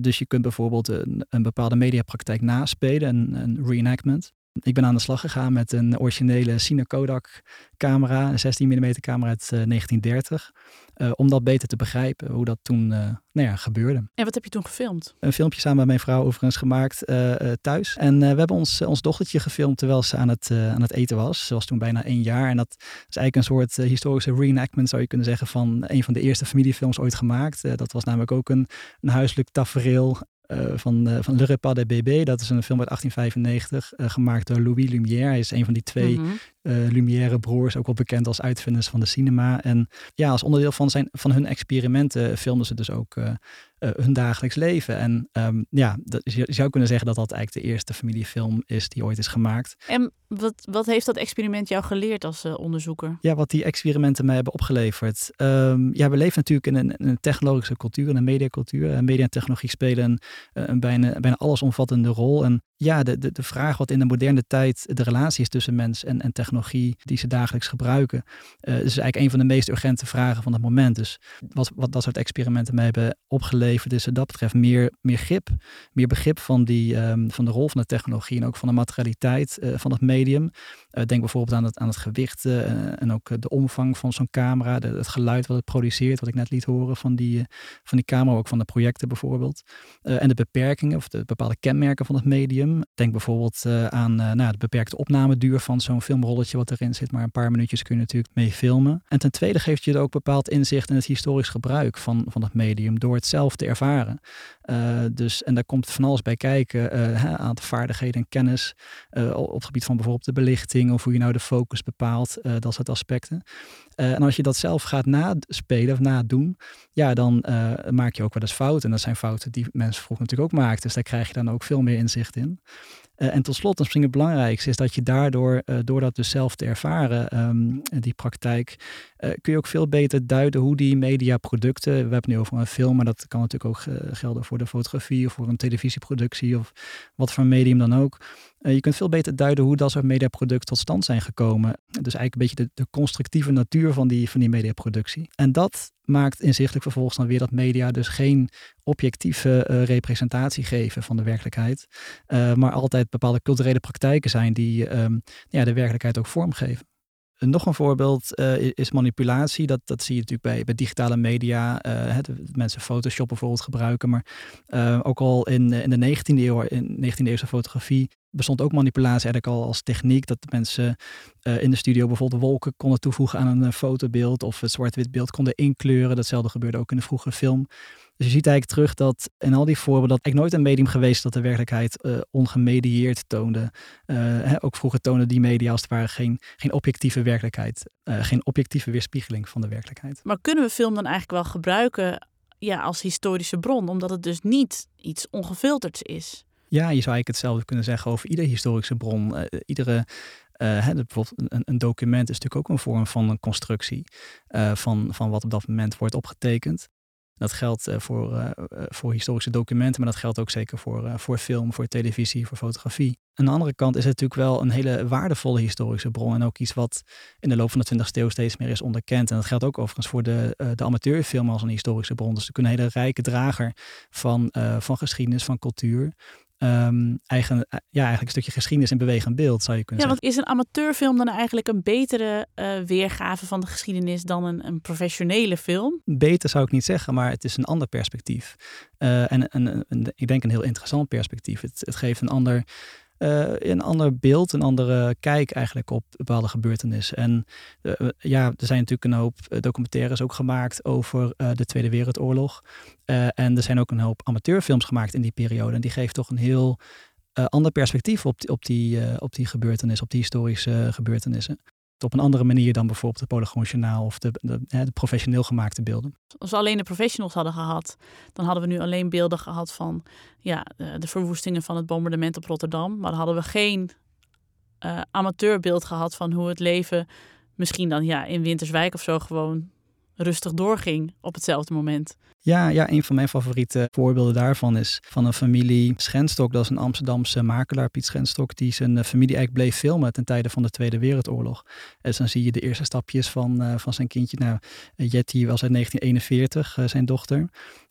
Dus 0.00 0.18
je 0.18 0.26
kunt 0.26 0.42
bijvoorbeeld 0.42 0.88
een, 0.88 1.24
een 1.28 1.42
bepaalde 1.42 1.76
mediapraktijk 1.76 2.40
naspelen, 2.40 3.08
een, 3.08 3.34
een 3.34 3.66
reenactment. 3.66 4.32
Ik 4.60 4.74
ben 4.74 4.84
aan 4.84 4.94
de 4.94 5.00
slag 5.00 5.20
gegaan 5.20 5.52
met 5.52 5.72
een 5.72 5.98
originele 5.98 6.58
Cine 6.58 6.86
Kodak 6.86 7.42
camera, 7.76 8.30
een 8.30 8.38
16 8.38 8.68
mm 8.68 8.92
camera 8.92 9.28
uit 9.28 9.48
1930. 9.48 10.52
Uh, 10.96 11.06
eh, 11.06 11.12
om 11.16 11.28
dat 11.28 11.44
beter 11.44 11.68
te 11.68 11.76
begrijpen, 11.76 12.30
hoe 12.30 12.44
dat 12.44 12.58
toen 12.62 12.90
uh, 12.90 12.98
nou 13.32 13.48
ja, 13.48 13.56
gebeurde. 13.56 14.02
En 14.14 14.24
wat 14.24 14.34
heb 14.34 14.44
je 14.44 14.50
toen 14.50 14.64
gefilmd? 14.64 15.14
Een 15.20 15.32
filmpje 15.32 15.60
samen 15.60 15.78
met 15.78 15.86
mijn 15.86 16.00
vrouw 16.00 16.22
overigens 16.22 16.56
gemaakt 16.56 17.10
uh, 17.10 17.34
thuis. 17.60 17.96
En 17.96 18.18
we 18.18 18.24
hebben 18.24 18.56
ons, 18.56 18.82
ons 18.82 19.00
dochtertje 19.00 19.40
gefilmd 19.40 19.78
terwijl 19.78 20.02
ze 20.02 20.16
aan 20.16 20.28
het, 20.28 20.50
aan 20.50 20.82
het 20.82 20.92
eten 20.92 21.16
was. 21.16 21.46
Ze 21.46 21.54
was 21.54 21.66
toen 21.66 21.78
bijna 21.78 22.04
één 22.04 22.22
jaar. 22.22 22.50
En 22.50 22.56
dat 22.56 22.76
is 22.78 23.16
eigenlijk 23.16 23.36
een 23.36 23.42
soort 23.42 23.76
historische 23.76 24.34
reenactment, 24.34 24.88
zou 24.88 25.02
je 25.02 25.08
kunnen 25.08 25.26
zeggen, 25.26 25.46
van 25.46 25.84
een 25.86 26.04
van 26.04 26.14
de 26.14 26.20
eerste 26.20 26.46
familiefilms 26.46 26.98
ooit 26.98 27.14
gemaakt. 27.14 27.78
dat 27.78 27.92
was 27.92 28.04
namelijk 28.04 28.32
ook 28.32 28.48
een, 28.48 28.66
een 29.00 29.08
huiselijk 29.08 29.48
tafereel 29.52 30.18
uh, 30.48 30.72
van, 30.74 31.08
uh, 31.08 31.18
van 31.20 31.36
Le 31.36 31.44
Repas 31.44 31.74
de 31.74 31.86
Bébé. 31.86 32.22
Dat 32.24 32.40
is 32.40 32.50
een 32.50 32.62
film 32.62 32.78
uit 32.78 32.88
1895, 32.88 33.92
uh, 33.92 34.06
eh, 34.06 34.12
gemaakt 34.12 34.46
door 34.46 34.60
Louis 34.60 34.90
Lumière. 34.90 35.24
Hij 35.24 35.38
is 35.38 35.50
een 35.50 35.64
van 35.64 35.74
die 35.74 35.82
twee 35.82 36.18
mm 36.18 36.38
Lumière 36.70 37.38
broers, 37.38 37.76
ook 37.76 37.86
wel 37.86 37.94
bekend 37.94 38.26
als 38.26 38.40
uitvinders 38.40 38.88
van 38.88 39.00
de 39.00 39.06
cinema. 39.06 39.62
En 39.62 39.88
ja, 40.14 40.30
als 40.30 40.42
onderdeel 40.42 40.72
van, 40.72 40.90
zijn, 40.90 41.08
van 41.12 41.32
hun 41.32 41.46
experimenten 41.46 42.38
filmden 42.38 42.66
ze 42.66 42.74
dus 42.74 42.90
ook 42.90 43.16
uh, 43.80 43.90
hun 43.96 44.12
dagelijks 44.12 44.56
leven. 44.56 44.98
En 44.98 45.28
um, 45.32 45.66
ja, 45.70 45.96
dat, 46.02 46.20
je 46.24 46.44
zou 46.46 46.70
kunnen 46.70 46.88
zeggen 46.88 47.06
dat 47.06 47.16
dat 47.16 47.32
eigenlijk 47.32 47.66
de 47.66 47.72
eerste 47.72 47.94
familiefilm 47.94 48.62
is 48.66 48.88
die 48.88 49.04
ooit 49.04 49.18
is 49.18 49.26
gemaakt. 49.26 49.76
En 49.86 50.12
wat, 50.28 50.54
wat 50.70 50.86
heeft 50.86 51.06
dat 51.06 51.16
experiment 51.16 51.68
jou 51.68 51.84
geleerd 51.84 52.24
als 52.24 52.44
uh, 52.44 52.58
onderzoeker? 52.58 53.18
Ja, 53.20 53.34
wat 53.34 53.50
die 53.50 53.64
experimenten 53.64 54.24
mij 54.24 54.34
hebben 54.34 54.52
opgeleverd. 54.52 55.30
Um, 55.36 55.94
ja, 55.94 56.10
we 56.10 56.16
leven 56.16 56.36
natuurlijk 56.36 56.66
in 56.66 56.74
een, 56.74 57.08
een, 57.08 57.20
technologische 57.20 57.76
cultuur, 57.76 58.08
in 58.08 58.16
een 58.16 58.24
mediacultuur. 58.24 58.90
Uh, 58.90 58.98
media 58.98 59.24
en 59.24 59.30
technologie 59.30 59.70
spelen 59.70 60.04
een, 60.04 60.20
een 60.70 60.80
bijna, 60.80 61.20
bijna 61.20 61.36
allesomvattende 61.36 62.08
rol. 62.08 62.44
En 62.44 62.62
ja, 62.76 63.02
de, 63.02 63.18
de, 63.18 63.32
de 63.32 63.42
vraag 63.42 63.76
wat 63.76 63.90
in 63.90 63.98
de 63.98 64.04
moderne 64.04 64.44
tijd 64.46 64.96
de 64.96 65.02
relatie 65.02 65.42
is 65.42 65.48
tussen 65.48 65.74
mens 65.74 66.04
en, 66.04 66.20
en 66.20 66.32
technologie 66.32 66.57
die 67.04 67.18
ze 67.18 67.26
dagelijks 67.26 67.68
gebruiken, 67.68 68.22
uh, 68.60 68.74
is 68.74 68.80
eigenlijk 68.80 69.16
een 69.16 69.30
van 69.30 69.38
de 69.38 69.44
meest 69.44 69.68
urgente 69.68 70.06
vragen 70.06 70.42
van 70.42 70.52
het 70.52 70.62
moment. 70.62 70.96
Dus 70.96 71.18
wat, 71.48 71.70
wat 71.74 71.92
dat 71.92 72.02
soort 72.02 72.16
experimenten 72.16 72.74
mij 72.74 72.84
hebben 72.84 73.16
opgeleverd 73.26 73.90
dus 73.90 74.04
wat 74.04 74.14
dat 74.14 74.26
betreft 74.26 74.54
meer, 74.54 74.92
meer 75.00 75.18
grip, 75.18 75.48
meer 75.92 76.06
begrip 76.06 76.38
van, 76.38 76.64
die, 76.64 76.96
um, 76.96 77.30
van 77.30 77.44
de 77.44 77.50
rol 77.50 77.68
van 77.68 77.80
de 77.80 77.86
technologie 77.86 78.40
en 78.40 78.46
ook 78.46 78.56
van 78.56 78.68
de 78.68 78.74
materialiteit 78.74 79.58
uh, 79.60 79.78
van 79.78 79.90
het 79.90 80.00
medium. 80.00 80.42
Uh, 80.42 81.04
denk 81.04 81.20
bijvoorbeeld 81.20 81.56
aan 81.56 81.64
het, 81.64 81.78
aan 81.78 81.86
het 81.86 81.96
gewicht 81.96 82.44
en 82.44 83.12
ook 83.12 83.40
de 83.40 83.48
omvang 83.48 83.98
van 83.98 84.12
zo'n 84.12 84.28
camera, 84.30 84.78
het 84.78 85.08
geluid 85.08 85.46
wat 85.46 85.56
het 85.56 85.64
produceert, 85.64 86.20
wat 86.20 86.28
ik 86.28 86.34
net 86.34 86.50
liet 86.50 86.64
horen 86.64 86.96
van 86.96 87.16
die, 87.16 87.44
van 87.84 87.98
die 87.98 88.06
camera, 88.06 88.36
ook 88.36 88.48
van 88.48 88.58
de 88.58 88.64
projecten 88.64 89.08
bijvoorbeeld. 89.08 89.62
en 90.02 90.28
de 90.28 90.34
beperkingen 90.34 90.96
of 90.96 91.08
de 91.08 91.24
bepaalde 91.24 91.56
kenmerken 91.60 92.06
van 92.06 92.14
het 92.14 92.24
medium. 92.24 92.82
Denk 92.94 93.10
bijvoorbeeld 93.10 93.66
aan 93.88 94.14
nou, 94.14 94.52
de 94.52 94.58
beperkte 94.58 94.96
opnameduur 94.96 95.60
van 95.60 95.80
zo'n 95.80 96.02
filmrolletje 96.38 96.56
wat 96.56 96.70
erin 96.70 96.94
zit, 96.94 97.12
maar 97.12 97.22
een 97.22 97.30
paar 97.30 97.50
minuutjes 97.50 97.82
kun 97.82 97.94
je 97.94 98.00
natuurlijk 98.00 98.34
mee 98.34 98.52
filmen. 98.52 99.02
En 99.08 99.18
ten 99.18 99.30
tweede 99.30 99.58
geeft 99.58 99.84
je 99.84 99.90
het 99.90 100.00
ook 100.00 100.10
bepaald 100.10 100.48
inzicht 100.48 100.90
in 100.90 100.96
het 100.96 101.04
historisch 101.04 101.48
gebruik 101.48 101.98
van, 101.98 102.24
van 102.28 102.42
het 102.42 102.54
medium 102.54 102.98
door 102.98 103.14
het 103.14 103.26
zelf 103.26 103.56
te 103.56 103.66
ervaren. 103.66 104.20
Uh, 104.70 105.04
dus, 105.12 105.42
en 105.42 105.54
daar 105.54 105.64
komt 105.64 105.90
van 105.90 106.04
alles 106.04 106.22
bij 106.22 106.36
kijken, 106.36 106.96
uh, 106.96 107.24
een 107.24 107.38
aantal 107.38 107.64
vaardigheden 107.64 108.20
en 108.20 108.28
kennis 108.28 108.74
uh, 109.10 109.36
op 109.36 109.54
het 109.54 109.64
gebied 109.64 109.84
van 109.84 109.96
bijvoorbeeld 109.96 110.26
de 110.26 110.32
belichting 110.32 110.92
of 110.92 111.04
hoe 111.04 111.12
je 111.12 111.18
nou 111.18 111.32
de 111.32 111.40
focus 111.40 111.82
bepaalt, 111.82 112.38
dat 112.58 112.74
soort 112.74 112.88
aspecten. 112.88 113.42
en 113.94 114.22
als 114.22 114.36
je 114.36 114.42
dat 114.42 114.56
zelf 114.56 114.82
gaat 114.82 115.06
naspelen 115.06 115.92
of 115.92 116.00
nadoen, 116.00 116.56
ja, 116.92 117.14
dan 117.14 117.44
maak 117.90 118.14
je 118.14 118.22
ook 118.22 118.34
wel 118.34 118.42
eens 118.42 118.52
fouten. 118.52 118.84
En 118.84 118.90
dat 118.90 119.00
zijn 119.00 119.16
fouten 119.16 119.52
die 119.52 119.66
mensen 119.72 120.02
vroeger 120.02 120.26
natuurlijk 120.26 120.52
ook 120.52 120.60
maakten. 120.60 120.82
Dus 120.82 120.94
daar 120.94 121.02
krijg 121.02 121.26
je 121.26 121.32
dan 121.32 121.50
ook 121.50 121.62
veel 121.62 121.80
meer 121.80 121.96
inzicht 121.96 122.36
in. 122.36 122.60
Uh, 123.18 123.34
en 123.34 123.42
tot 123.42 123.54
slot, 123.54 123.78
misschien 123.78 124.02
het 124.02 124.10
belangrijkste, 124.10 124.70
is 124.70 124.76
dat 124.76 124.94
je 124.94 125.02
daardoor, 125.02 125.62
uh, 125.66 125.78
door 125.84 126.00
dat 126.00 126.14
dus 126.14 126.30
zelf 126.30 126.56
te 126.56 126.64
ervaren, 126.64 127.38
um, 127.38 127.82
die 128.00 128.14
praktijk, 128.14 128.76
uh, 129.20 129.30
kun 129.40 129.52
je 129.52 129.58
ook 129.58 129.66
veel 129.66 129.88
beter 129.88 130.26
duiden 130.26 130.60
hoe 130.60 130.76
die 130.76 130.96
mediaproducten, 130.96 131.92
we 131.92 131.98
hebben 131.98 132.16
het 132.16 132.26
nu 132.26 132.38
over 132.38 132.58
een 132.58 132.66
film, 132.66 132.96
maar 132.96 133.04
dat 133.04 133.28
kan 133.28 133.40
natuurlijk 133.40 133.70
ook 133.70 133.96
gelden 134.12 134.44
voor 134.44 134.58
de 134.58 134.66
fotografie 134.66 135.26
of 135.26 135.32
voor 135.32 135.48
een 135.48 135.56
televisieproductie 135.56 136.58
of 136.58 136.72
wat 137.14 137.32
voor 137.32 137.46
medium 137.46 137.78
dan 137.78 137.94
ook. 137.94 138.18
Je 138.58 138.80
kunt 138.80 138.96
veel 138.96 139.08
beter 139.08 139.36
duiden 139.36 139.64
hoe 139.64 139.76
dat 139.76 139.90
soort 139.90 140.04
mediaproducten 140.04 140.66
tot 140.66 140.78
stand 140.78 141.04
zijn 141.04 141.20
gekomen. 141.20 141.70
Dus 141.86 142.14
eigenlijk 142.14 142.34
een 142.34 142.40
beetje 142.40 142.64
de, 142.64 142.70
de 142.74 142.86
constructieve 142.90 143.50
natuur 143.50 143.92
van 143.92 144.08
die, 144.08 144.30
van 144.30 144.40
die 144.40 144.48
mediaproductie. 144.48 145.30
En 145.34 145.52
dat 145.52 145.92
maakt 146.04 146.40
inzichtelijk 146.40 146.82
vervolgens 146.82 147.16
dan 147.16 147.26
weer 147.26 147.38
dat 147.38 147.50
media 147.50 147.90
dus 147.90 148.08
geen 148.08 148.48
objectieve 148.82 149.66
uh, 149.70 149.84
representatie 149.84 150.64
geven 150.64 151.02
van 151.02 151.16
de 151.16 151.22
werkelijkheid, 151.22 151.86
uh, 152.28 152.54
maar 152.54 152.72
altijd 152.72 153.10
bepaalde 153.10 153.42
culturele 153.42 153.80
praktijken 153.80 154.30
zijn 154.30 154.52
die 154.52 154.96
um, 154.98 155.22
ja, 155.48 155.64
de 155.64 155.72
werkelijkheid 155.72 156.18
ook 156.18 156.26
vormgeven. 156.26 156.86
Nog 157.38 157.66
een 157.66 157.74
voorbeeld 157.74 158.38
uh, 158.38 158.70
is 158.74 158.90
manipulatie. 158.90 159.66
Dat, 159.66 159.80
dat 159.84 160.02
zie 160.02 160.14
je 160.14 160.20
natuurlijk 160.20 160.54
bij, 160.54 160.64
bij 160.64 160.74
digitale 160.74 161.16
media. 161.16 161.86
Uh, 161.86 161.92
het, 162.14 162.56
mensen 162.56 162.80
Photoshop 162.80 163.28
bijvoorbeeld 163.28 163.60
gebruiken. 163.60 164.08
Maar 164.08 164.26
uh, 164.68 165.00
ook 165.02 165.20
al 165.20 165.46
in, 165.46 165.72
in 165.72 166.00
de 166.00 166.16
19e 166.16 166.38
eeuw, 166.38 166.60
in 166.60 166.96
19e 167.04 167.26
eeuwse 167.26 167.46
fotografie, 167.46 168.10
bestond 168.30 168.60
ook 168.60 168.72
manipulatie 168.72 169.30
eigenlijk 169.30 169.46
al 169.46 169.64
als 169.64 169.82
techniek. 169.82 170.26
Dat 170.26 170.38
mensen 170.50 170.96
in 171.42 171.70
de 171.70 171.76
studio 171.76 172.06
bijvoorbeeld 172.06 172.42
wolken 172.42 172.74
konden 172.76 173.00
toevoegen 173.00 173.38
aan 173.38 173.62
een 173.62 173.72
fotobeeld. 173.72 174.42
Of 174.42 174.60
het 174.60 174.70
zwart-wit 174.70 175.10
beeld 175.10 175.30
konden 175.30 175.54
inkleuren. 175.54 176.16
Datzelfde 176.16 176.48
gebeurde 176.48 176.78
ook 176.78 176.90
in 176.90 176.96
de 176.96 177.02
vroege 177.02 177.32
film. 177.32 177.66
Dus 178.18 178.26
je 178.26 178.32
ziet 178.32 178.46
eigenlijk 178.46 178.74
terug 178.74 178.94
dat 178.94 179.30
in 179.38 179.54
al 179.54 179.64
die 179.64 179.78
voorbeelden 179.78 180.08
dat 180.08 180.24
eigenlijk 180.24 180.34
nooit 180.34 180.52
een 180.52 180.70
medium 180.70 180.86
geweest 180.86 181.22
dat 181.22 181.32
de 181.32 181.40
werkelijkheid 181.40 182.04
uh, 182.04 182.18
ongemedieerd 182.30 183.24
toonde. 183.26 183.60
Uh, 183.60 184.16
hè, 184.42 184.62
ook 184.62 184.76
vroeger 184.76 185.00
tonen 185.00 185.28
die 185.28 185.40
media 185.40 185.70
als 185.70 185.80
het 185.80 185.90
ware 185.90 186.08
geen, 186.08 186.38
geen 186.56 186.72
objectieve 186.72 187.22
werkelijkheid, 187.22 187.90
uh, 188.04 188.24
geen 188.24 188.46
objectieve 188.46 188.90
weerspiegeling 188.90 189.48
van 189.48 189.60
de 189.60 189.68
werkelijkheid. 189.68 190.20
Maar 190.22 190.38
kunnen 190.40 190.64
we 190.64 190.70
film 190.70 190.94
dan 190.94 191.06
eigenlijk 191.06 191.42
wel 191.42 191.52
gebruiken 191.52 192.28
ja, 192.58 192.80
als 192.80 193.02
historische 193.02 193.58
bron, 193.58 193.88
omdat 193.88 194.10
het 194.10 194.22
dus 194.22 194.40
niet 194.40 194.86
iets 194.96 195.26
ongefilterds 195.30 196.02
is? 196.02 196.44
Ja, 196.68 196.78
je 196.78 197.00
zou 197.00 197.14
eigenlijk 197.14 197.26
hetzelfde 197.26 197.64
kunnen 197.64 197.84
zeggen 197.84 198.10
over 198.10 198.28
iedere 198.28 198.48
historische 198.48 198.96
bron. 198.96 199.34
iedere 199.66 199.96
uh, 199.96 200.86
hè, 200.86 200.94
bijvoorbeeld 200.94 201.52
een, 201.52 201.62
een, 201.64 201.78
document 201.78 202.30
is 202.30 202.38
natuurlijk 202.38 202.56
ook 202.56 202.68
een 202.68 202.82
vorm 202.82 203.06
van 203.06 203.30
een 203.30 203.40
constructie 203.40 204.04
uh, 204.48 204.74
van, 204.74 205.08
van 205.10 205.30
wat 205.30 205.44
op 205.44 205.50
dat 205.50 205.68
moment 205.68 205.98
wordt 205.98 206.14
opgetekend. 206.14 206.88
Dat 207.38 207.52
geldt 207.52 207.88
uh, 207.88 207.98
voor, 207.98 208.32
uh, 208.32 208.50
voor 208.88 209.12
historische 209.12 209.50
documenten, 209.50 210.02
maar 210.02 210.10
dat 210.10 210.20
geldt 210.20 210.38
ook 210.38 210.50
zeker 210.50 210.78
voor, 210.78 211.12
voor 211.18 211.38
film, 211.38 211.72
voor 211.72 211.86
televisie, 211.86 212.46
voor 212.46 212.56
fotografie. 212.56 213.18
Aan 213.34 213.44
de 213.44 213.50
andere 213.50 213.74
kant 213.74 213.96
is 213.96 214.04
het 214.04 214.20
natuurlijk 214.20 214.50
wel 214.50 214.60
een 214.60 214.70
hele 214.70 215.08
waardevolle 215.08 215.60
historische 215.60 216.10
bron 216.10 216.34
en 216.34 216.42
ook 216.42 216.58
iets 216.58 216.74
wat 216.74 217.02
in 217.40 217.48
de 217.48 217.56
loop 217.56 217.70
van 217.70 217.80
de 217.80 217.94
20e 217.94 218.10
eeuw 218.12 218.28
steeds 218.28 218.56
meer 218.56 218.68
is 218.68 218.82
onderkend. 218.82 219.30
En 219.30 219.36
dat 219.36 219.46
geldt 219.46 219.64
ook 219.64 219.78
overigens 219.78 220.08
voor 220.08 220.22
de, 220.22 220.54
de 220.74 220.84
amateurfilm 220.84 221.50
als 221.50 221.62
een 221.62 221.68
historische 221.68 222.14
bron. 222.14 222.34
Dus 222.34 222.46
het 222.46 222.58
een 222.58 222.64
hele 222.64 222.88
rijke 222.92 223.22
drager 223.22 223.76
van, 224.10 224.52
van 224.78 224.96
geschiedenis, 224.96 225.44
van 225.44 225.58
cultuur. 225.58 226.14
Um, 226.58 227.18
eigen, 227.26 227.66
ja, 227.68 227.80
eigenlijk 227.90 228.22
een 228.22 228.28
stukje 228.28 228.50
geschiedenis 228.50 228.90
in 228.90 228.98
bewegend 228.98 229.36
beeld, 229.36 229.62
zou 229.62 229.78
je 229.78 229.84
kunnen 229.84 230.04
ja, 230.04 230.10
zeggen. 230.10 230.28
Want 230.28 230.36
is 230.36 230.36
een 230.36 230.52
amateurfilm 230.52 231.16
dan 231.16 231.28
eigenlijk 231.28 231.68
een 231.68 231.82
betere 231.82 232.46
uh, 232.54 232.78
weergave 232.86 233.46
van 233.46 233.60
de 233.60 233.66
geschiedenis 233.66 234.22
dan 234.22 234.44
een, 234.44 234.66
een, 234.66 234.80
professionele 234.80 235.56
film? 235.56 236.02
Beter 236.04 236.48
zou 236.48 236.64
ik 236.64 236.70
niet 236.70 236.84
zeggen, 236.84 237.14
maar 237.14 237.30
het 237.30 237.44
is 237.44 237.56
een 237.56 237.64
ander 237.64 237.88
perspectief. 237.88 238.56
Uh, 238.98 239.32
en 239.32 239.46
een, 239.48 239.84
een, 239.88 240.12
ik 240.14 240.26
denk 240.26 240.44
een 240.44 240.50
heel 240.50 240.62
interessant 240.62 241.08
perspectief. 241.08 241.60
Het, 241.60 241.82
het 241.84 241.96
geeft 241.96 242.20
een 242.20 242.28
ander 242.28 242.64
een 243.18 243.80
ander 243.80 244.18
beeld, 244.18 244.52
een 244.52 244.62
andere 244.62 245.16
kijk 245.20 245.50
eigenlijk 245.50 245.90
op 245.90 246.04
bepaalde 246.10 246.48
gebeurtenissen. 246.48 247.16
En 247.16 247.44
uh, 247.82 247.92
ja, 248.18 248.46
er 248.56 248.66
zijn 248.66 248.78
natuurlijk 248.78 249.04
een 249.04 249.20
hoop 249.20 249.38
documentaires 249.60 250.22
ook 250.22 250.32
gemaakt 250.32 250.84
over 250.84 251.34
de 251.36 251.64
Tweede 251.64 251.90
Wereldoorlog. 251.90 252.64
en 253.34 253.56
er 253.56 253.62
zijn 253.62 253.80
ook 253.80 253.90
een 253.90 254.00
hoop 254.00 254.20
amateurfilms 254.24 254.84
gemaakt 254.84 255.14
in 255.14 255.22
die 255.22 255.32
periode. 255.32 255.74
En 255.74 255.80
die 255.80 255.90
geeft 255.90 256.14
toch 256.14 256.30
een 256.30 256.36
heel 256.36 256.78
ander 257.32 257.72
perspectief 257.72 258.26
op 258.26 258.40
die, 258.40 258.50
op 258.50 258.64
die, 258.64 259.20
op 259.20 259.34
die 259.34 259.46
gebeurtenissen, 259.46 260.04
op 260.04 260.10
die 260.10 260.20
historische 260.20 260.88
gebeurtenissen 260.92 261.60
op 262.04 262.12
een 262.12 262.20
andere 262.20 262.44
manier 262.44 262.72
dan 262.72 262.86
bijvoorbeeld 262.86 263.20
het 263.20 263.28
Polygoon 263.28 264.00
of 264.00 264.18
de, 264.18 264.30
de, 264.40 264.60
de, 264.66 264.90
professioneel 264.90 265.42
gemaakte 265.42 265.82
beelden. 265.82 266.14
Als 266.38 266.50
we 266.50 266.56
alleen 266.56 266.76
de 266.76 266.82
professionals 266.82 267.34
hadden 267.34 267.52
gehad, 267.52 267.96
dan 268.32 268.44
hadden 268.44 268.62
we 268.62 268.68
nu 268.68 268.80
alleen 268.80 269.08
beelden 269.08 269.38
gehad 269.38 269.72
van 269.72 270.02
ja, 270.38 270.66
de 270.76 271.06
verwoestingen 271.06 271.62
van 271.62 271.76
het 271.76 271.86
bombardement 271.86 272.36
op 272.36 272.44
Rotterdam. 272.44 272.98
Maar 272.98 273.10
dan 273.10 273.18
hadden 273.18 273.36
we 273.36 273.42
geen 273.42 273.90
uh, 274.86 275.00
amateurbeeld 275.10 275.84
gehad 275.84 276.16
van 276.16 276.32
hoe 276.32 276.48
het 276.48 276.58
leven 276.58 277.06
misschien 277.54 277.88
dan 277.88 278.04
ja, 278.04 278.24
in 278.24 278.42
Winterswijk 278.42 278.94
of 278.94 279.02
zo 279.02 279.18
gewoon 279.18 279.70
rustig 280.14 280.52
doorging 280.52 281.14
op 281.20 281.34
hetzelfde 281.34 281.74
moment. 281.74 282.16
Ja, 282.40 282.68
ja, 282.68 282.90
een 282.90 283.02
van 283.02 283.16
mijn 283.16 283.28
favoriete 283.28 283.88
voorbeelden 283.90 284.34
daarvan 284.34 284.76
is 284.76 284.98
van 285.06 285.24
een 285.24 285.32
familie 285.32 285.94
Schrenstok. 285.96 286.52
Dat 286.52 286.62
is 286.62 286.70
een 286.70 286.78
Amsterdamse 286.78 287.42
makelaar, 287.42 287.90
Piet 287.90 288.04
Schrenstok, 288.04 288.56
die 288.56 288.72
zijn 288.72 288.98
eh, 288.98 289.04
familie 289.04 289.36
eigenlijk 289.36 289.64
bleef 289.64 289.76
filmen 289.76 290.12
ten 290.12 290.24
tijde 290.24 290.50
van 290.50 290.62
de 290.62 290.70
Tweede 290.70 290.98
Wereldoorlog. 290.98 291.64
En 292.00 292.12
dan 292.16 292.28
zie 292.28 292.44
je 292.44 292.52
de 292.52 292.60
eerste 292.60 292.84
stapjes 292.84 293.28
van, 293.28 293.62
uh, 293.62 293.78
van 293.78 293.94
zijn 293.94 294.08
kindje. 294.08 294.36
Nou, 294.40 294.58
Jetty 294.96 295.46
was 295.46 295.62
uit 295.62 295.72
1941, 295.72 296.76
uh, 296.76 296.88
zijn 296.88 297.04
dochter. 297.04 297.38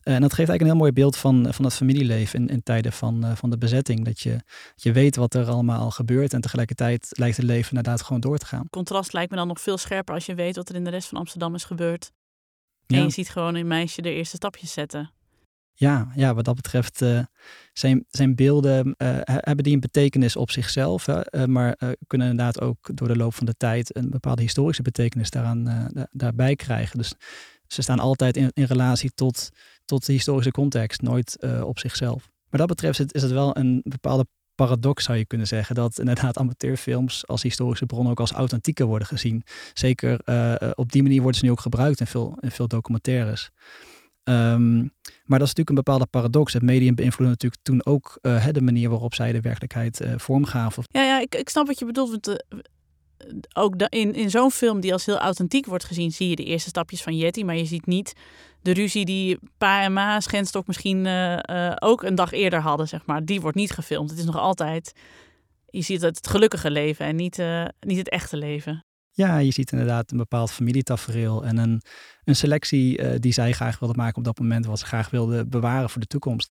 en 0.02 0.20
dat 0.20 0.32
geeft 0.32 0.48
eigenlijk 0.48 0.60
een 0.60 0.66
heel 0.66 0.76
mooi 0.76 0.92
beeld 0.92 1.16
van, 1.16 1.54
van 1.54 1.64
het 1.64 1.74
familieleven 1.74 2.40
in, 2.40 2.48
in 2.48 2.62
tijden 2.62 2.92
van, 2.92 3.36
van 3.36 3.50
de 3.50 3.58
bezetting. 3.58 4.04
Dat 4.04 4.20
je, 4.20 4.40
je 4.74 4.92
weet 4.92 5.16
wat 5.16 5.34
er 5.34 5.46
allemaal 5.46 5.90
gebeurt 5.90 6.32
en 6.32 6.40
tegelijkertijd 6.40 7.08
lijkt 7.10 7.36
het 7.36 7.46
leven 7.46 7.68
inderdaad 7.68 8.02
gewoon 8.02 8.20
door 8.20 8.38
te 8.38 8.46
gaan. 8.46 8.66
Contrast 8.70 9.12
lijkt 9.12 9.30
me 9.30 9.36
dan 9.36 9.48
nog 9.48 9.60
veel 9.60 9.78
scherper 9.78 10.14
als 10.14 10.26
je 10.26 10.34
weet 10.34 10.56
wat 10.56 10.68
er 10.68 10.74
in 10.74 10.84
de 10.84 10.90
rest 10.90 11.08
van 11.08 11.18
Amsterdam 11.18 11.54
is 11.54 11.64
gebeurd. 11.64 12.10
En 12.96 13.02
je 13.02 13.10
ziet 13.10 13.28
gewoon 13.28 13.54
een 13.54 13.66
meisje 13.66 14.02
de 14.02 14.12
eerste 14.12 14.36
stapjes 14.36 14.72
zetten. 14.72 15.12
Ja, 15.74 16.12
ja 16.14 16.34
wat 16.34 16.44
dat 16.44 16.54
betreft 16.54 17.02
uh, 17.02 17.20
zijn, 17.72 18.04
zijn 18.08 18.34
beelden, 18.34 18.86
uh, 18.86 19.18
hebben 19.24 19.64
die 19.64 19.74
een 19.74 19.80
betekenis 19.80 20.36
op 20.36 20.50
zichzelf, 20.50 21.08
uh, 21.08 21.44
maar 21.44 21.76
kunnen 22.06 22.30
inderdaad 22.30 22.60
ook 22.60 22.96
door 22.96 23.08
de 23.08 23.16
loop 23.16 23.34
van 23.34 23.46
de 23.46 23.54
tijd 23.56 23.96
een 23.96 24.10
bepaalde 24.10 24.42
historische 24.42 24.82
betekenis 24.82 25.30
daaraan, 25.30 25.90
daarbij 26.10 26.56
krijgen. 26.56 26.98
Dus 26.98 27.12
ze 27.66 27.82
staan 27.82 27.98
altijd 27.98 28.36
in, 28.36 28.50
in 28.52 28.64
relatie 28.64 29.10
tot, 29.14 29.48
tot 29.84 30.06
de 30.06 30.12
historische 30.12 30.50
context, 30.50 31.02
nooit 31.02 31.38
op 31.62 31.78
zichzelf. 31.78 32.30
Maar 32.50 32.60
dat 32.60 32.68
betreft 32.68 33.14
is 33.14 33.22
het 33.22 33.30
wel 33.30 33.56
een 33.56 33.80
bepaalde 33.84 34.26
paradox 34.58 35.04
zou 35.04 35.18
je 35.18 35.24
kunnen 35.24 35.46
zeggen. 35.46 35.74
Dat 35.74 35.98
inderdaad 35.98 36.38
amateurfilms 36.38 37.26
als 37.26 37.42
historische 37.42 37.86
bron 37.86 38.08
ook 38.08 38.20
als 38.20 38.32
authentieker 38.32 38.86
worden 38.86 39.08
gezien. 39.08 39.42
Zeker 39.72 40.20
op 40.74 40.92
die 40.92 41.02
manier 41.02 41.20
worden 41.22 41.38
ze 41.38 41.44
nu 41.44 41.50
ook 41.50 41.60
gebruikt 41.60 42.00
in 42.00 42.06
veel, 42.06 42.38
in 42.40 42.50
veel 42.50 42.68
documentaires. 42.68 43.50
Ehm, 44.24 44.78
maar 45.24 45.38
dat 45.38 45.48
is 45.48 45.54
natuurlijk 45.54 45.68
een 45.68 45.74
bepaalde 45.74 46.06
paradox. 46.06 46.52
Het 46.52 46.62
medium 46.62 46.94
beïnvloedde 46.94 47.32
natuurlijk 47.32 47.62
toen 47.62 47.86
ook 47.86 48.18
de 48.52 48.62
manier 48.62 48.88
waarop 48.88 49.14
zij 49.14 49.32
de 49.32 49.40
werkelijkheid 49.40 50.00
vormgaven. 50.16 50.82
Ja, 50.86 51.02
ja 51.02 51.20
ik, 51.20 51.34
ik 51.34 51.48
snap 51.48 51.66
wat 51.66 51.78
je 51.78 51.84
bedoelt. 51.84 52.10
Want, 52.10 52.44
ook 53.52 53.74
in, 53.76 54.14
in 54.14 54.30
zo'n 54.30 54.50
film 54.50 54.80
die 54.80 54.92
als 54.92 55.06
heel 55.06 55.18
authentiek 55.18 55.66
wordt 55.66 55.84
gezien, 55.84 56.12
zie 56.12 56.28
je 56.28 56.36
de 56.36 56.44
eerste 56.44 56.68
stapjes 56.68 57.02
van 57.02 57.16
Yeti. 57.16 57.44
Maar 57.44 57.56
je 57.56 57.64
ziet 57.64 57.86
niet 57.86 58.12
de 58.62 58.72
ruzie 58.72 59.04
die 59.04 59.38
Pa 59.58 59.82
en 59.82 59.92
Ma 59.92 60.20
Schenstock 60.20 60.66
misschien 60.66 61.04
uh, 61.04 61.38
uh, 61.50 61.72
ook 61.78 62.02
een 62.02 62.14
dag 62.14 62.32
eerder 62.32 62.60
hadden, 62.60 62.88
zeg 62.88 63.06
maar. 63.06 63.24
Die 63.24 63.40
wordt 63.40 63.56
niet 63.56 63.70
gefilmd. 63.70 64.10
Het 64.10 64.18
is 64.18 64.24
nog 64.24 64.36
altijd, 64.36 64.92
je 65.66 65.80
ziet 65.80 66.02
het, 66.02 66.16
het 66.16 66.26
gelukkige 66.26 66.70
leven 66.70 67.06
en 67.06 67.16
niet, 67.16 67.38
uh, 67.38 67.64
niet 67.80 67.98
het 67.98 68.08
echte 68.08 68.36
leven. 68.36 68.84
Ja, 69.10 69.38
je 69.38 69.50
ziet 69.50 69.72
inderdaad 69.72 70.10
een 70.10 70.16
bepaald 70.16 70.50
familietafereel 70.50 71.44
en 71.44 71.56
een, 71.56 71.82
een 72.24 72.36
selectie 72.36 73.18
die 73.18 73.32
zij 73.32 73.52
graag 73.52 73.78
wilden 73.78 73.96
maken 73.96 74.16
op 74.16 74.24
dat 74.24 74.38
moment, 74.38 74.66
wat 74.66 74.78
ze 74.78 74.86
graag 74.86 75.10
wilden 75.10 75.48
bewaren 75.48 75.90
voor 75.90 76.00
de 76.00 76.06
toekomst. 76.06 76.50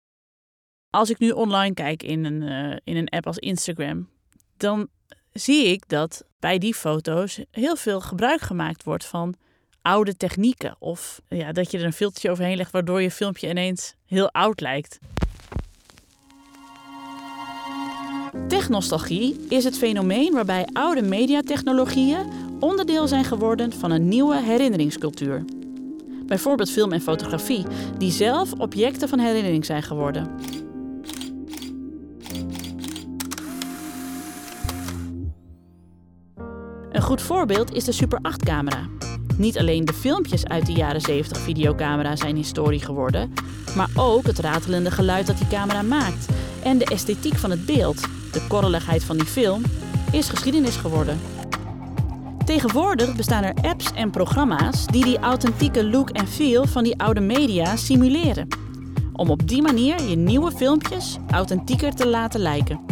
Als 0.90 1.11
ik 1.11 1.19
nu 1.19 1.31
online 1.31 1.75
kijk 1.75 2.02
in 2.02 2.25
een, 2.25 2.42
in 2.85 2.97
een 2.97 3.09
app 3.09 3.26
als 3.26 3.38
Instagram, 3.38 4.09
dan 4.57 4.88
zie 5.33 5.67
ik 5.67 5.89
dat 5.89 6.25
bij 6.41 6.59
die 6.59 6.75
foto's 6.75 7.41
heel 7.51 7.77
veel 7.77 8.01
gebruik 8.01 8.41
gemaakt 8.41 8.85
wordt 8.85 9.05
van 9.05 9.35
oude 9.83 10.17
technieken. 10.17 10.77
Of 10.79 11.21
ja, 11.29 11.53
dat 11.53 11.71
je 11.71 11.79
er 11.79 11.85
een 11.85 11.93
filtertje 11.93 12.31
overheen 12.31 12.57
legt 12.57 12.71
waardoor 12.71 13.03
je 13.03 13.11
filmpje 13.11 13.49
ineens 13.49 13.95
heel 14.07 14.31
oud 14.31 14.61
lijkt. 14.61 14.99
Technostalgie 18.49 19.47
is 19.49 19.65
het 19.65 19.79
fenomeen 19.79 20.33
waarbij 20.33 20.69
oude 20.73 21.03
mediatechnologieën 21.03 22.27
onderdeel 22.61 23.09
zijn 23.09 23.25
geworden 23.25 23.73
van 23.73 23.91
een 23.91 24.09
nieuwe 24.09 24.43
herinneringscultuur. 24.43 25.45
Bijvoorbeeld 26.27 26.71
film 26.71 26.93
en 26.93 27.01
fotografie, 27.01 27.65
die 27.99 28.11
zelf 28.11 28.53
objecten 28.53 29.09
van 29.09 29.19
herinnering 29.19 29.65
zijn 29.65 29.83
geworden. 29.83 30.31
Een 36.93 37.03
goed 37.03 37.23
voorbeeld 37.23 37.75
is 37.75 37.85
de 37.85 37.93
Super 37.93 38.19
8-camera. 38.19 38.87
Niet 39.37 39.59
alleen 39.59 39.85
de 39.85 39.93
filmpjes 39.93 40.47
uit 40.47 40.67
de 40.67 40.73
jaren 40.73 41.01
70 41.01 41.39
videocamera 41.39 42.17
zijn 42.17 42.37
historie 42.37 42.81
geworden, 42.81 43.33
maar 43.77 43.91
ook 43.97 44.27
het 44.27 44.39
ratelende 44.39 44.91
geluid 44.91 45.27
dat 45.27 45.39
die 45.39 45.49
camera 45.49 45.83
maakt 45.83 46.27
en 46.63 46.79
de 46.79 46.85
esthetiek 46.85 47.37
van 47.37 47.51
het 47.51 47.67
beeld, 47.67 48.01
de 48.33 48.47
korreligheid 48.49 49.05
van 49.05 49.17
die 49.17 49.27
film, 49.27 49.63
is 50.11 50.29
geschiedenis 50.29 50.77
geworden. 50.77 51.21
Tegenwoordig 52.45 53.17
bestaan 53.17 53.45
er 53.45 53.55
apps 53.63 53.93
en 53.95 54.11
programma's 54.11 54.87
die 54.87 55.05
die 55.05 55.19
authentieke 55.19 55.85
look 55.85 56.11
en 56.11 56.29
feel 56.29 56.67
van 56.67 56.85
die 56.85 56.99
oude 57.01 57.21
media 57.21 57.77
simuleren. 57.77 58.49
Om 59.13 59.31
op 59.31 59.49
die 59.49 59.63
manier 59.63 60.03
je 60.03 60.17
nieuwe 60.17 60.53
filmpjes 60.53 61.19
authentieker 61.31 61.95
te 61.95 62.07
laten 62.07 62.41
lijken. 62.41 62.92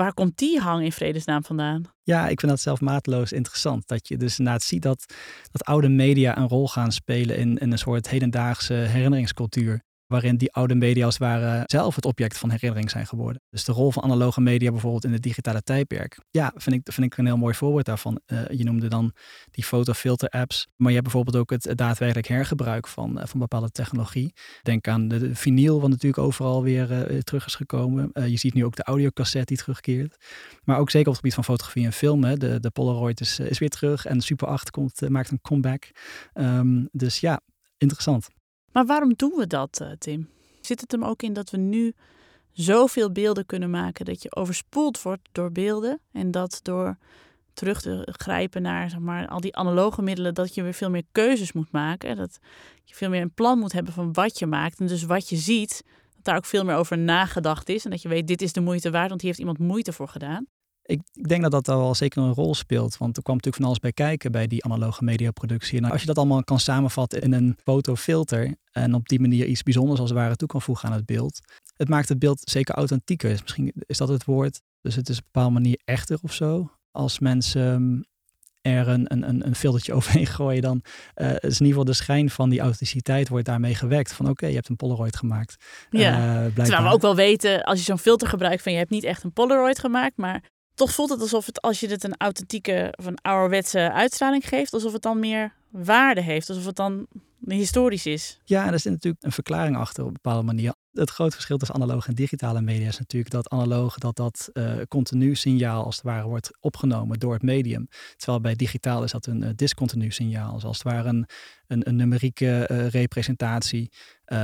Waar 0.00 0.14
komt 0.14 0.38
die 0.38 0.60
hang 0.60 0.84
in 0.84 0.92
vredesnaam 0.92 1.44
vandaan? 1.44 1.82
Ja, 2.02 2.28
ik 2.28 2.40
vind 2.40 2.52
dat 2.52 2.60
zelf 2.60 2.80
mateloos 2.80 3.32
interessant. 3.32 3.88
Dat 3.88 4.08
je 4.08 4.16
dus 4.16 4.38
inderdaad 4.38 4.62
ziet 4.62 4.82
dat, 4.82 5.14
dat 5.50 5.64
oude 5.64 5.88
media 5.88 6.36
een 6.36 6.48
rol 6.48 6.68
gaan 6.68 6.92
spelen 6.92 7.36
in, 7.36 7.58
in 7.58 7.72
een 7.72 7.78
soort 7.78 8.08
hedendaagse 8.08 8.74
herinneringscultuur 8.74 9.82
waarin 10.10 10.36
die 10.36 10.52
oude 10.52 10.74
media 10.74 11.04
als 11.04 11.14
het 11.14 11.22
ware 11.22 11.62
zelf 11.66 11.94
het 11.94 12.04
object 12.04 12.38
van 12.38 12.50
herinnering 12.50 12.90
zijn 12.90 13.06
geworden. 13.06 13.42
Dus 13.50 13.64
de 13.64 13.72
rol 13.72 13.90
van 13.90 14.02
analoge 14.02 14.40
media 14.40 14.70
bijvoorbeeld 14.70 15.04
in 15.04 15.12
het 15.12 15.22
digitale 15.22 15.62
tijdperk. 15.62 16.18
Ja, 16.30 16.52
vind 16.54 16.76
ik, 16.76 16.92
vind 16.92 17.06
ik 17.06 17.18
een 17.18 17.26
heel 17.26 17.36
mooi 17.36 17.54
voorbeeld 17.54 17.84
daarvan. 17.84 18.20
Uh, 18.26 18.48
je 18.48 18.64
noemde 18.64 18.88
dan 18.88 19.12
die 19.50 19.64
fotofilter 19.64 20.28
apps, 20.28 20.66
maar 20.76 20.88
je 20.88 20.94
hebt 20.94 21.08
bijvoorbeeld 21.08 21.36
ook 21.36 21.50
het, 21.50 21.72
daadwerkelijk 21.78 22.26
hergebruik 22.26 22.88
van, 22.88 23.18
uh, 23.18 23.24
van 23.26 23.40
bepaalde 23.40 23.70
technologie. 23.70 24.32
Denk 24.62 24.88
aan 24.88 25.08
de, 25.08 25.34
vinyl, 25.34 25.80
wat 25.80 25.90
natuurlijk 25.90 26.22
overal 26.22 26.62
weer 26.62 27.12
uh, 27.12 27.18
terug 27.18 27.46
is 27.46 27.54
gekomen. 27.54 28.10
je 28.12 28.36
ziet 28.36 28.54
nu 28.54 28.64
ook 28.64 28.76
de 28.76 28.82
audiocassette 28.82 29.46
die 29.46 29.62
terugkeert. 29.62 30.16
Maar 30.64 30.78
ook 30.78 30.90
zeker 30.90 31.06
op 31.08 31.12
het 31.12 31.20
gebied 31.20 31.34
van 31.34 31.44
fotografie 31.44 31.84
en 31.84 31.92
film. 31.92 32.24
Hè. 32.24 32.36
De, 32.36 32.60
de 32.60 32.70
Polaroid 32.70 33.20
is, 33.20 33.38
is 33.38 33.58
weer 33.58 33.68
terug 33.68 34.06
en 34.06 34.20
Super 34.20 34.46
8 34.46 34.70
komt, 34.70 35.08
maakt 35.08 35.30
een 35.30 35.40
comeback. 35.40 35.90
Um, 36.34 36.88
dus 36.92 37.20
ja, 37.20 37.40
interessant. 37.76 38.28
Maar 38.72 38.86
waarom 38.86 39.14
doen 39.16 39.32
we 39.36 39.46
dat, 39.46 39.80
eh, 39.80 39.90
Tim? 39.98 40.28
Zit 40.60 40.80
het 40.80 40.92
hem 40.92 41.04
ook 41.04 41.22
in 41.22 41.32
dat 41.32 41.50
we 41.50 41.56
nu 41.56 41.94
zoveel 42.52 43.12
beelden 43.12 43.46
kunnen 43.46 43.70
maken 43.70 44.04
dat 44.04 44.22
je 44.22 44.36
overspoeld 44.36 45.02
wordt 45.02 45.28
door 45.32 45.52
beelden 45.52 46.00
en 46.12 46.30
dat 46.30 46.60
door 46.62 46.96
terug 47.52 47.80
te 47.80 48.08
grijpen 48.12 48.62
naar 48.62 48.90
zeg 48.90 48.98
maar, 48.98 49.28
al 49.28 49.40
die 49.40 49.56
analoge 49.56 50.02
middelen, 50.02 50.34
dat 50.34 50.54
je 50.54 50.62
weer 50.62 50.74
veel 50.74 50.90
meer 50.90 51.02
keuzes 51.12 51.52
moet 51.52 51.72
maken. 51.72 52.16
Dat 52.16 52.38
je 52.84 52.94
veel 52.94 53.08
meer 53.08 53.22
een 53.22 53.34
plan 53.34 53.58
moet 53.58 53.72
hebben 53.72 53.92
van 53.92 54.12
wat 54.12 54.38
je 54.38 54.46
maakt. 54.46 54.80
En 54.80 54.86
dus 54.86 55.02
wat 55.02 55.28
je 55.28 55.36
ziet, 55.36 55.84
dat 56.14 56.24
daar 56.24 56.36
ook 56.36 56.44
veel 56.44 56.64
meer 56.64 56.76
over 56.76 56.98
nagedacht 56.98 57.68
is. 57.68 57.84
En 57.84 57.90
dat 57.90 58.02
je 58.02 58.08
weet, 58.08 58.26
dit 58.26 58.42
is 58.42 58.52
de 58.52 58.60
moeite 58.60 58.90
waard, 58.90 59.08
want 59.08 59.20
hier 59.20 59.30
heeft 59.30 59.42
iemand 59.42 59.58
moeite 59.58 59.92
voor 59.92 60.08
gedaan. 60.08 60.46
Ik, 60.90 61.00
ik, 61.12 61.28
denk 61.28 61.42
dat 61.42 61.50
dat 61.50 61.66
wel 61.66 61.94
zeker 61.94 62.22
een 62.22 62.34
rol 62.34 62.54
speelt. 62.54 62.96
Want 62.96 63.16
er 63.16 63.22
kwam 63.22 63.36
natuurlijk 63.36 63.62
van 63.62 63.64
alles 63.64 63.78
bij 63.78 63.92
kijken 63.92 64.32
bij 64.32 64.46
die 64.46 64.64
analoge 64.64 65.04
mediaproductie. 65.04 65.78
En 65.78 65.90
als 65.90 66.00
je 66.00 66.06
dat 66.06 66.18
allemaal 66.18 66.44
kan 66.44 66.60
samenvatten 66.60 67.20
in 67.20 67.32
een 67.32 67.56
fotofilter. 67.64 68.54
En 68.72 68.94
op 68.94 69.08
die 69.08 69.20
manier 69.20 69.46
iets 69.46 69.62
bijzonders 69.62 70.00
als 70.00 70.10
het 70.10 70.18
ware 70.18 70.36
toe 70.36 70.48
kan 70.48 70.62
voegen 70.62 70.88
aan 70.88 70.94
het 70.94 71.06
beeld. 71.06 71.40
Het 71.76 71.88
maakt 71.88 72.08
het 72.08 72.18
beeld 72.18 72.40
zeker 72.50 72.74
authentieker. 72.74 73.40
Misschien 73.42 73.72
is 73.86 73.98
dat 73.98 74.08
het 74.08 74.24
woord. 74.24 74.60
Dus 74.80 74.94
het 74.94 75.08
is 75.08 75.18
op 75.18 75.24
een 75.24 75.30
bepaalde 75.32 75.54
manier 75.54 75.80
echter 75.84 76.18
of 76.22 76.32
zo. 76.32 76.70
Als 76.90 77.18
mensen 77.18 78.04
ehm, 78.62 78.74
er 78.76 78.88
een, 78.88 79.12
een, 79.28 79.46
een 79.46 79.54
filtertje 79.54 79.92
overheen 79.98 80.26
gooien, 80.26 80.62
dan 80.62 80.82
uh, 81.16 81.28
is 81.30 81.34
in 81.34 81.42
ieder 81.42 81.66
geval 81.66 81.84
de 81.84 81.92
schijn 81.92 82.30
van 82.30 82.50
die 82.50 82.60
authenticiteit 82.60 83.28
wordt 83.28 83.46
daarmee 83.46 83.74
gewekt. 83.74 84.12
Van 84.12 84.28
oké, 84.28 84.46
je 84.46 84.54
hebt 84.54 84.68
een 84.68 84.76
Polaroid 84.76 85.16
gemaakt. 85.16 85.56
Ja, 85.90 86.44
uh, 86.44 86.54
terwijl 86.54 86.82
we 86.82 86.88
ook 86.88 87.00
wel 87.00 87.16
weten, 87.16 87.62
als 87.62 87.78
je 87.78 87.84
zo'n 87.84 87.98
filter 87.98 88.28
gebruikt 88.28 88.62
van 88.62 88.72
je 88.72 88.78
hebt 88.78 88.90
niet 88.90 89.04
echt 89.04 89.22
een 89.22 89.32
Polaroid 89.32 89.78
gemaakt, 89.78 90.16
maar 90.16 90.42
toch 90.80 90.92
voelt 90.94 91.10
het 91.10 91.20
alsof 91.20 91.46
het, 91.46 91.60
als 91.60 91.80
je 91.80 91.88
het 91.88 92.04
een 92.04 92.16
authentieke 92.16 92.94
of 92.98 93.06
een 93.06 93.18
ouderwetse 93.22 93.92
uitstraling 93.92 94.48
geeft, 94.48 94.72
alsof 94.72 94.92
het 94.92 95.02
dan 95.02 95.18
meer 95.18 95.52
waarde 95.68 96.20
heeft. 96.20 96.48
Alsof 96.48 96.64
het 96.64 96.76
dan 96.76 97.06
historisch 97.46 98.06
is. 98.06 98.40
Ja, 98.44 98.72
er 98.72 98.80
zit 98.80 98.92
natuurlijk 98.92 99.24
een 99.24 99.32
verklaring 99.32 99.76
achter 99.76 100.02
op 100.02 100.08
een 100.08 100.18
bepaalde 100.22 100.46
manier. 100.46 100.74
Het 100.92 101.10
grote 101.10 101.34
verschil 101.34 101.56
tussen 101.56 101.76
analoge 101.76 102.08
en 102.08 102.14
digitale 102.14 102.60
media 102.60 102.88
is 102.88 102.98
natuurlijk 102.98 103.32
dat 103.32 103.48
analoge 103.48 104.00
dat 104.00 104.16
dat 104.16 104.50
uh, 104.52 104.72
continu 104.88 105.34
signaal 105.34 105.84
als 105.84 105.96
het 105.96 106.04
ware 106.04 106.26
wordt 106.26 106.50
opgenomen 106.60 107.18
door 107.18 107.32
het 107.32 107.42
medium. 107.42 107.88
Terwijl 108.16 108.40
bij 108.40 108.54
digitaal 108.54 109.04
is 109.04 109.10
dat 109.10 109.26
een 109.26 109.42
uh, 109.42 109.48
discontinu 109.56 110.10
signaal. 110.10 110.54
Dus 110.54 110.64
als 110.64 110.78
het 110.78 110.86
ware 110.86 111.08
een, 111.08 111.26
een, 111.66 111.88
een 111.88 111.96
numerieke 111.96 112.68
uh, 112.70 112.88
representatie 112.88 113.90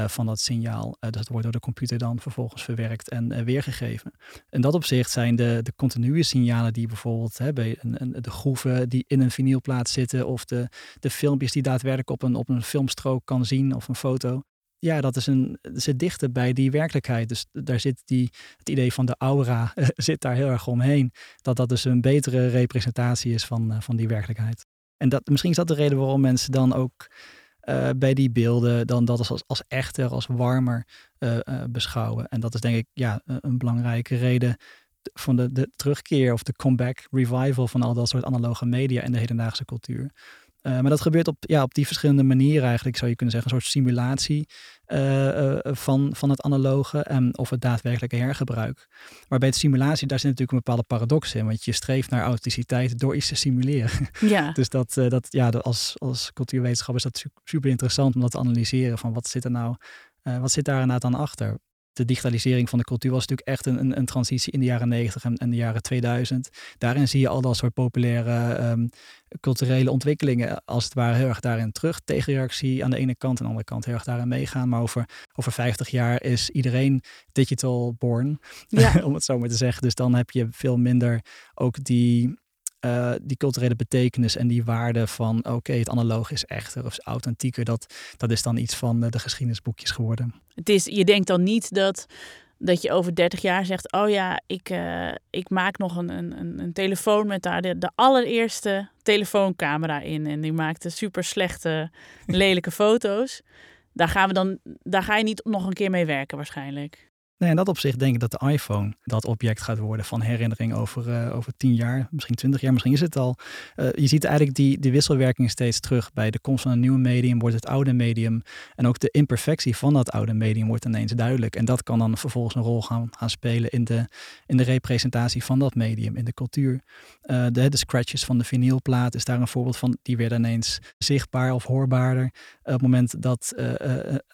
van 0.06 0.26
dat 0.26 0.40
signaal. 0.40 0.96
dus 1.00 1.10
dat 1.10 1.28
wordt 1.28 1.42
door 1.42 1.52
de 1.52 1.60
computer 1.60 1.98
dan 1.98 2.20
vervolgens 2.20 2.62
verwerkt 2.62 3.08
en 3.08 3.44
weergegeven. 3.44 4.12
In 4.50 4.60
dat 4.60 4.74
opzicht 4.74 5.10
zijn 5.10 5.36
de, 5.36 5.60
de 5.62 5.72
continue 5.76 6.22
signalen 6.22 6.72
die 6.72 6.86
bijvoorbeeld 6.86 7.38
hè, 7.38 7.52
bij 7.52 7.76
een, 7.80 8.02
een, 8.02 8.22
de 8.22 8.30
groeven 8.30 8.88
die 8.88 9.04
in 9.06 9.20
een 9.20 9.30
vinylplaat 9.30 9.88
zitten 9.88 10.26
of 10.26 10.44
de, 10.44 10.68
de 11.00 11.10
filmpjes 11.10 11.52
die 11.52 11.62
daadwerkelijk 11.62 12.10
op 12.10 12.22
een, 12.22 12.34
op 12.34 12.48
een 12.48 12.62
filmstrook 12.62 13.24
kan 13.24 13.44
zien 13.44 13.74
of 13.74 13.88
een 13.88 13.94
foto 13.94 14.42
ja, 14.78 15.00
dat 15.00 15.16
is 15.16 15.26
een, 15.26 15.58
zit 15.62 15.98
dichter 15.98 16.32
bij 16.32 16.52
die 16.52 16.70
werkelijkheid. 16.70 17.28
Dus 17.28 17.46
daar 17.52 17.80
zit 17.80 18.02
die, 18.04 18.30
het 18.56 18.68
idee 18.68 18.92
van 18.92 19.06
de 19.06 19.14
aura 19.18 19.72
zit 19.94 20.20
daar 20.20 20.34
heel 20.34 20.48
erg 20.48 20.66
omheen. 20.66 21.12
Dat 21.36 21.56
dat 21.56 21.68
dus 21.68 21.84
een 21.84 22.00
betere 22.00 22.48
representatie 22.48 23.34
is 23.34 23.44
van, 23.44 23.72
uh, 23.72 23.80
van 23.80 23.96
die 23.96 24.08
werkelijkheid. 24.08 24.66
En 24.96 25.08
dat, 25.08 25.28
misschien 25.28 25.50
is 25.50 25.56
dat 25.56 25.68
de 25.68 25.74
reden 25.74 25.98
waarom 25.98 26.20
mensen 26.20 26.52
dan 26.52 26.74
ook 26.74 27.10
uh, 27.68 27.90
bij 27.96 28.14
die 28.14 28.30
beelden 28.30 28.86
dan 28.86 29.04
dat 29.04 29.28
als, 29.28 29.42
als 29.46 29.62
echter, 29.68 30.08
als 30.08 30.26
warmer 30.26 30.86
beschouwen. 31.70 32.28
En 32.28 32.40
dat 32.40 32.54
is 32.54 32.60
denk 32.60 32.76
ik 32.76 32.86
ja, 32.92 33.20
een 33.24 33.58
belangrijke 33.58 34.16
reden 34.16 34.56
van 35.12 35.36
de, 35.36 35.52
de 35.52 35.70
terugkeer 35.76 36.32
of 36.32 36.42
de 36.42 36.52
comeback 36.52 37.06
revival 37.10 37.68
van 37.68 37.82
al 37.82 37.94
dat 37.94 38.08
soort 38.08 38.24
analoge 38.24 38.66
media 38.66 39.02
in 39.02 39.12
de 39.12 39.18
hedendaagse 39.18 39.64
cultuur. 39.64 40.10
Uh, 40.66 40.80
maar 40.80 40.90
dat 40.90 41.00
gebeurt 41.00 41.28
op, 41.28 41.36
ja, 41.40 41.62
op 41.62 41.74
die 41.74 41.86
verschillende 41.86 42.22
manieren 42.22 42.66
eigenlijk, 42.66 42.96
zou 42.96 43.10
je 43.10 43.16
kunnen 43.16 43.34
zeggen. 43.34 43.54
Een 43.54 43.60
soort 43.60 43.72
simulatie 43.72 44.48
uh, 44.86 45.26
uh, 45.26 45.58
van, 45.62 46.10
van 46.14 46.30
het 46.30 46.42
analoge 46.42 46.98
en 46.98 47.38
of 47.38 47.50
het 47.50 47.60
daadwerkelijke 47.60 48.16
hergebruik. 48.16 48.88
Maar 49.28 49.38
bij 49.38 49.48
het 49.48 49.56
simulatie, 49.56 50.06
daar 50.06 50.18
zit 50.18 50.30
natuurlijk 50.30 50.52
een 50.52 50.64
bepaalde 50.64 50.82
paradox 50.82 51.34
in. 51.34 51.46
Want 51.46 51.64
je 51.64 51.72
streeft 51.72 52.10
naar 52.10 52.20
authenticiteit 52.20 52.98
door 52.98 53.16
iets 53.16 53.28
te 53.28 53.34
simuleren. 53.34 53.90
Ja. 54.20 54.52
dus 54.52 54.68
dat, 54.68 54.94
dat, 54.94 55.26
ja, 55.30 55.48
als, 55.48 55.94
als 55.98 56.32
cultuurwetenschap 56.32 56.94
is 56.94 57.02
dat 57.02 57.24
super 57.44 57.70
interessant 57.70 58.14
om 58.14 58.20
dat 58.20 58.30
te 58.30 58.38
analyseren. 58.38 58.98
Van 58.98 59.12
wat 59.12 59.28
zit 59.28 59.44
er 59.44 59.50
nou, 59.50 59.76
wat 60.22 60.50
zit 60.50 60.64
daar 60.64 60.80
inderdaad 60.80 61.12
dan 61.12 61.20
achter? 61.20 61.58
De 61.96 62.04
digitalisering 62.04 62.68
van 62.68 62.78
de 62.78 62.84
cultuur 62.84 63.10
was 63.10 63.26
natuurlijk 63.26 63.48
echt 63.48 63.66
een, 63.66 63.78
een, 63.78 63.98
een 63.98 64.06
transitie 64.06 64.52
in 64.52 64.60
de 64.60 64.66
jaren 64.66 64.88
90 64.88 65.24
en, 65.24 65.36
en, 65.36 65.50
de 65.50 65.56
jaren 65.56 65.82
2000. 65.82 66.48
Daarin 66.78 67.08
zie 67.08 67.20
je 67.20 67.28
al 67.28 67.40
dat 67.40 67.56
soort 67.56 67.72
populaire 67.72 68.54
ehm, 68.54 68.86
culturele 69.40 69.90
ontwikkelingen 69.90 70.64
als 70.64 70.84
het 70.84 70.94
ware 70.94 71.16
heel 71.16 71.28
erg 71.28 71.40
daarin 71.40 71.72
terug. 71.72 72.00
Tegenreactie 72.00 72.84
aan 72.84 72.90
de 72.90 72.96
ene 72.96 73.14
kant 73.14 73.40
en 73.40 73.46
aan 73.46 73.52
de 73.52 73.56
andere 73.56 73.64
kant 73.64 73.84
heel 73.84 73.94
erg 73.94 74.04
daarin 74.04 74.28
meegaan. 74.28 74.68
Maar 74.68 74.80
over, 74.80 75.08
over 75.34 75.52
50 75.52 75.88
jaar 75.88 76.22
is 76.22 76.50
iedereen 76.50 77.02
digital 77.32 77.94
born, 77.98 78.38
ja. 78.68 79.00
om 79.06 79.14
het 79.14 79.24
zo 79.24 79.38
maar 79.38 79.48
te 79.48 79.56
zeggen. 79.56 79.82
Dus 79.82 79.94
dan 79.94 80.14
heb 80.14 80.30
je 80.30 80.46
veel 80.50 80.76
minder 80.76 81.20
ook 81.54 81.84
die 81.84 82.38
uh, 82.80 83.12
die 83.22 83.36
culturele 83.36 83.76
betekenis 83.76 84.36
en 84.36 84.48
die 84.48 84.64
waarde 84.64 85.06
van 85.06 85.44
oké, 85.44 85.72
het 85.72 85.88
analoog 85.88 86.30
is 86.30 86.44
echter 86.44 86.84
of 86.84 86.98
authentieker, 86.98 87.64
dat, 87.64 87.94
dat 88.16 88.30
is 88.30 88.42
dan 88.42 88.56
iets 88.56 88.74
van 88.74 89.00
de 89.00 89.18
geschiedenisboekjes 89.18 89.90
geworden. 89.90 90.34
Het 90.54 90.68
is, 90.68 90.84
je 90.84 91.04
denkt 91.04 91.26
dan 91.26 91.42
niet 91.42 91.74
dat, 91.74 92.06
dat 92.58 92.82
je 92.82 92.92
over 92.92 93.14
30 93.14 93.40
jaar 93.40 93.64
zegt, 93.64 93.92
oh 93.92 94.08
ja, 94.08 94.40
ik, 94.46 94.70
uh, 94.70 95.14
ik 95.30 95.50
maak 95.50 95.78
nog 95.78 95.96
een, 95.96 96.08
een, 96.08 96.60
een 96.60 96.72
telefoon 96.72 97.26
met 97.26 97.42
daar 97.42 97.62
de, 97.62 97.78
de 97.78 97.90
allereerste 97.94 98.88
telefooncamera 99.02 100.00
in 100.00 100.26
en 100.26 100.40
die 100.40 100.52
maakte 100.52 100.90
super 100.90 101.24
slechte, 101.24 101.90
lelijke 102.26 102.70
foto's. 102.82 103.42
Daar, 103.92 104.08
gaan 104.08 104.28
we 104.28 104.34
dan, 104.34 104.58
daar 104.82 105.02
ga 105.02 105.16
je 105.16 105.24
niet 105.24 105.44
nog 105.44 105.66
een 105.66 105.72
keer 105.72 105.90
mee 105.90 106.06
werken 106.06 106.36
waarschijnlijk. 106.36 107.10
Nee, 107.38 107.50
in 107.50 107.56
dat 107.56 107.68
opzicht 107.68 107.98
denk 107.98 108.14
ik 108.14 108.20
dat 108.20 108.30
de 108.30 108.50
iPhone 108.50 108.94
dat 109.04 109.24
object 109.24 109.62
gaat 109.62 109.78
worden 109.78 110.06
van 110.06 110.20
herinnering 110.20 110.74
over, 110.74 111.08
uh, 111.08 111.36
over 111.36 111.52
tien 111.56 111.74
jaar, 111.74 112.08
misschien 112.10 112.34
twintig 112.34 112.60
jaar, 112.60 112.72
misschien 112.72 112.92
is 112.92 113.00
het 113.00 113.16
al. 113.16 113.36
Uh, 113.76 113.88
je 113.92 114.06
ziet 114.06 114.24
eigenlijk 114.24 114.56
die, 114.56 114.78
die 114.78 114.92
wisselwerking 114.92 115.50
steeds 115.50 115.80
terug. 115.80 116.12
Bij 116.12 116.30
de 116.30 116.38
komst 116.38 116.62
van 116.62 116.72
een 116.72 116.80
nieuwe 116.80 116.98
medium 116.98 117.38
wordt 117.38 117.54
het 117.54 117.66
oude 117.66 117.92
medium 117.92 118.42
en 118.74 118.86
ook 118.86 118.98
de 118.98 119.08
imperfectie 119.10 119.76
van 119.76 119.92
dat 119.92 120.10
oude 120.10 120.34
medium 120.34 120.66
wordt 120.66 120.84
ineens 120.84 121.12
duidelijk. 121.12 121.56
En 121.56 121.64
dat 121.64 121.82
kan 121.82 121.98
dan 121.98 122.16
vervolgens 122.16 122.54
een 122.54 122.62
rol 122.62 122.82
gaan, 122.82 123.08
spelen 123.26 123.70
in 123.70 123.84
de, 123.84 124.08
in 124.46 124.56
de 124.56 124.62
representatie 124.62 125.44
van 125.44 125.58
dat 125.58 125.74
medium, 125.74 126.16
in 126.16 126.24
de 126.24 126.32
cultuur. 126.32 126.80
De, 127.20 127.68
de 127.68 127.76
scratches 127.76 128.24
van 128.24 128.38
de 128.38 128.44
vinylplaat 128.44 129.14
is 129.14 129.24
daar 129.24 129.40
een 129.40 129.48
voorbeeld 129.48 129.76
van. 129.76 129.98
Die 130.02 130.16
werden 130.16 130.38
ineens 130.38 130.78
zichtbaar 130.98 131.52
of 131.52 131.64
hoorbaarder 131.64 132.24
op 132.62 132.72
het 132.72 132.82
moment 132.82 133.22
dat 133.22 133.54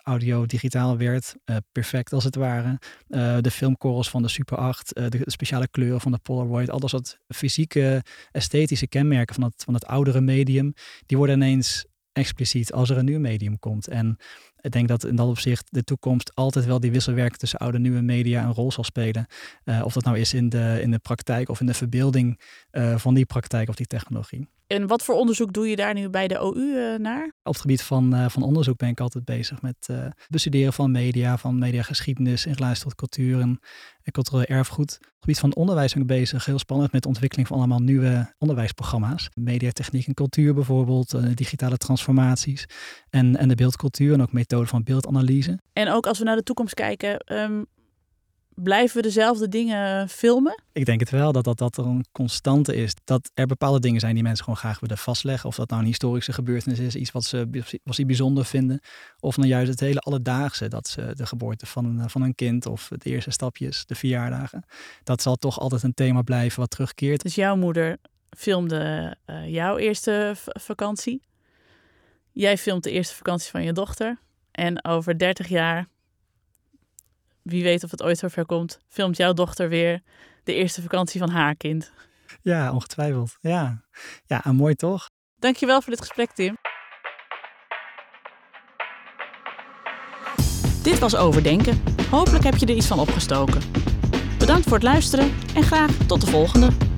audio 0.02 0.46
digitaal 0.46 0.96
werd, 0.96 1.34
perfect 1.72 2.12
als 2.12 2.24
het 2.24 2.36
ware. 2.36 2.78
Uh, 3.08 3.36
de 3.40 3.50
filmkorrels 3.50 4.10
van 4.10 4.22
de 4.22 4.28
Super 4.28 4.56
8, 4.56 4.98
uh, 4.98 5.04
eh, 5.04 5.10
de 5.10 5.22
speciale 5.30 5.68
kleuren 5.68 6.00
van 6.00 6.12
de 6.12 6.18
Polaroid, 6.18 6.70
al 6.70 6.80
dat 6.80 6.90
soort 6.90 7.18
fysieke, 7.28 8.02
esthetische 8.30 8.86
kenmerken 8.86 9.34
van 9.34 9.44
het, 9.44 9.62
van 9.64 9.74
het 9.74 9.86
oudere 9.86 10.20
medium, 10.20 10.72
die 11.06 11.16
worden 11.16 11.36
ineens 11.36 11.84
expliciet 12.12 12.72
als 12.72 12.90
er 12.90 12.98
een 12.98 13.04
nieuw 13.04 13.18
medium 13.18 13.58
komt. 13.58 13.88
En 13.88 14.16
ik 14.60 14.70
denk 14.70 14.88
dat 14.88 15.04
in 15.04 15.16
dat 15.16 15.28
opzicht 15.28 15.66
de 15.70 15.84
toekomst 15.84 16.34
altijd 16.34 16.64
wel 16.64 16.80
die 16.80 16.92
wisselwerking 16.92 17.38
tussen 17.38 17.58
oude 17.58 17.76
en 17.76 17.82
nieuwe 17.82 18.00
media 18.00 18.44
een 18.44 18.52
rol 18.52 18.72
zal 18.72 18.84
spelen. 18.84 19.26
Uh, 19.64 19.80
of 19.84 19.92
dat 19.92 20.04
nou 20.04 20.18
is 20.18 20.34
in 20.34 20.48
de, 20.48 20.78
in 20.82 20.90
de 20.90 20.98
praktijk 20.98 21.48
of 21.48 21.60
in 21.60 21.66
de 21.66 21.74
verbeelding 21.74 22.40
van 22.96 23.14
die 23.14 23.26
praktijk 23.26 23.68
of 23.68 23.74
die 23.74 23.86
technologie. 23.86 24.48
En 24.72 24.86
wat 24.86 25.02
voor 25.02 25.14
onderzoek 25.14 25.52
doe 25.52 25.68
je 25.68 25.76
daar 25.76 25.94
nu 25.94 26.08
bij 26.08 26.28
de 26.28 26.38
OU 26.38 26.56
uh, 26.56 26.98
naar? 26.98 27.24
Op 27.24 27.52
het 27.52 27.60
gebied 27.60 27.82
van, 27.82 28.14
uh, 28.14 28.28
van 28.28 28.42
onderzoek 28.42 28.76
ben 28.76 28.88
ik 28.88 29.00
altijd 29.00 29.24
bezig 29.24 29.62
met 29.62 29.88
uh, 29.90 30.06
bestuderen 30.28 30.72
van 30.72 30.90
media, 30.90 31.38
van 31.38 31.58
mediageschiedenis 31.58 32.46
in 32.46 32.52
relatie 32.52 32.82
tot 32.82 32.94
cultuur 32.94 33.40
en, 33.40 33.60
en 34.02 34.12
cultureel 34.12 34.44
erfgoed. 34.44 34.96
Op 34.98 35.04
het 35.04 35.20
gebied 35.20 35.38
van 35.38 35.54
onderwijs 35.54 35.92
ben 35.92 36.02
ik 36.02 36.08
bezig, 36.08 36.44
heel 36.44 36.58
spannend, 36.58 36.92
met 36.92 37.02
de 37.02 37.08
ontwikkeling 37.08 37.48
van 37.48 37.58
allemaal 37.58 37.78
nieuwe 37.78 38.34
onderwijsprogramma's. 38.38 39.28
Mediatechniek 39.34 40.06
en 40.06 40.14
cultuur 40.14 40.54
bijvoorbeeld, 40.54 41.36
digitale 41.36 41.76
transformaties 41.76 42.66
en, 43.10 43.36
en 43.36 43.48
de 43.48 43.54
beeldcultuur 43.54 44.12
en 44.12 44.22
ook 44.22 44.32
methoden 44.32 44.68
van 44.68 44.82
beeldanalyse. 44.82 45.58
En 45.72 45.88
ook 45.88 46.06
als 46.06 46.18
we 46.18 46.24
naar 46.24 46.36
de 46.36 46.42
toekomst 46.42 46.74
kijken, 46.74 47.32
um, 47.32 47.66
Blijven 48.54 48.96
we 48.96 49.02
dezelfde 49.02 49.48
dingen 49.48 50.08
filmen? 50.08 50.62
Ik 50.72 50.84
denk 50.84 51.00
het 51.00 51.10
wel, 51.10 51.32
dat 51.32 51.44
dat, 51.44 51.58
dat 51.58 51.76
er 51.76 51.86
een 51.86 52.04
constante 52.12 52.74
is. 52.74 52.94
Dat 53.04 53.30
er 53.34 53.46
bepaalde 53.46 53.80
dingen 53.80 54.00
zijn 54.00 54.14
die 54.14 54.22
mensen 54.22 54.44
gewoon 54.44 54.58
graag 54.58 54.80
willen 54.80 54.98
vastleggen. 54.98 55.48
Of 55.48 55.56
dat 55.56 55.68
nou 55.68 55.80
een 55.80 55.88
historische 55.88 56.32
gebeurtenis 56.32 56.78
is, 56.78 56.94
iets 56.94 57.12
wat 57.12 57.24
ze, 57.24 57.64
wat 57.84 57.94
ze 57.94 58.06
bijzonder 58.06 58.44
vinden. 58.44 58.80
Of 59.20 59.36
nou 59.36 59.48
juist 59.48 59.70
het 59.70 59.80
hele 59.80 60.00
alledaagse, 60.00 60.68
dat 60.68 60.88
ze 60.88 61.12
de 61.14 61.26
geboorte 61.26 61.66
van, 61.66 62.10
van 62.10 62.22
een 62.22 62.34
kind 62.34 62.66
of 62.66 62.88
de 62.96 63.10
eerste 63.10 63.30
stapjes, 63.30 63.86
de 63.86 63.94
verjaardagen. 63.94 64.64
Dat 65.04 65.22
zal 65.22 65.36
toch 65.36 65.58
altijd 65.58 65.82
een 65.82 65.94
thema 65.94 66.22
blijven 66.22 66.60
wat 66.60 66.70
terugkeert. 66.70 67.22
Dus 67.22 67.34
jouw 67.34 67.56
moeder 67.56 67.98
filmde 68.36 69.16
uh, 69.26 69.48
jouw 69.48 69.76
eerste 69.76 70.34
vakantie. 70.44 71.22
Jij 72.32 72.58
filmt 72.58 72.84
de 72.84 72.90
eerste 72.90 73.14
vakantie 73.14 73.50
van 73.50 73.62
je 73.62 73.72
dochter. 73.72 74.18
En 74.50 74.84
over 74.84 75.18
30 75.18 75.48
jaar 75.48 75.88
wie 77.42 77.62
weet 77.62 77.84
of 77.84 77.90
het 77.90 78.02
ooit 78.02 78.18
zover 78.18 78.46
komt, 78.46 78.80
filmt 78.88 79.16
jouw 79.16 79.32
dochter 79.32 79.68
weer 79.68 80.02
de 80.44 80.54
eerste 80.54 80.82
vakantie 80.82 81.20
van 81.20 81.30
haar 81.30 81.54
kind. 81.54 81.92
Ja, 82.42 82.72
ongetwijfeld. 82.72 83.36
Ja, 83.40 83.82
ja 84.26 84.44
en 84.44 84.54
mooi 84.54 84.74
toch? 84.74 85.10
Dankjewel 85.38 85.82
voor 85.82 85.90
dit 85.90 86.00
gesprek, 86.00 86.32
Tim. 86.32 86.56
Dit 90.82 90.98
was 90.98 91.16
Overdenken. 91.16 91.82
Hopelijk 92.10 92.44
heb 92.44 92.56
je 92.56 92.66
er 92.66 92.74
iets 92.74 92.86
van 92.86 92.98
opgestoken. 92.98 93.60
Bedankt 94.38 94.64
voor 94.64 94.72
het 94.72 94.82
luisteren 94.82 95.32
en 95.54 95.62
graag 95.62 95.90
tot 96.06 96.20
de 96.20 96.26
volgende. 96.26 96.91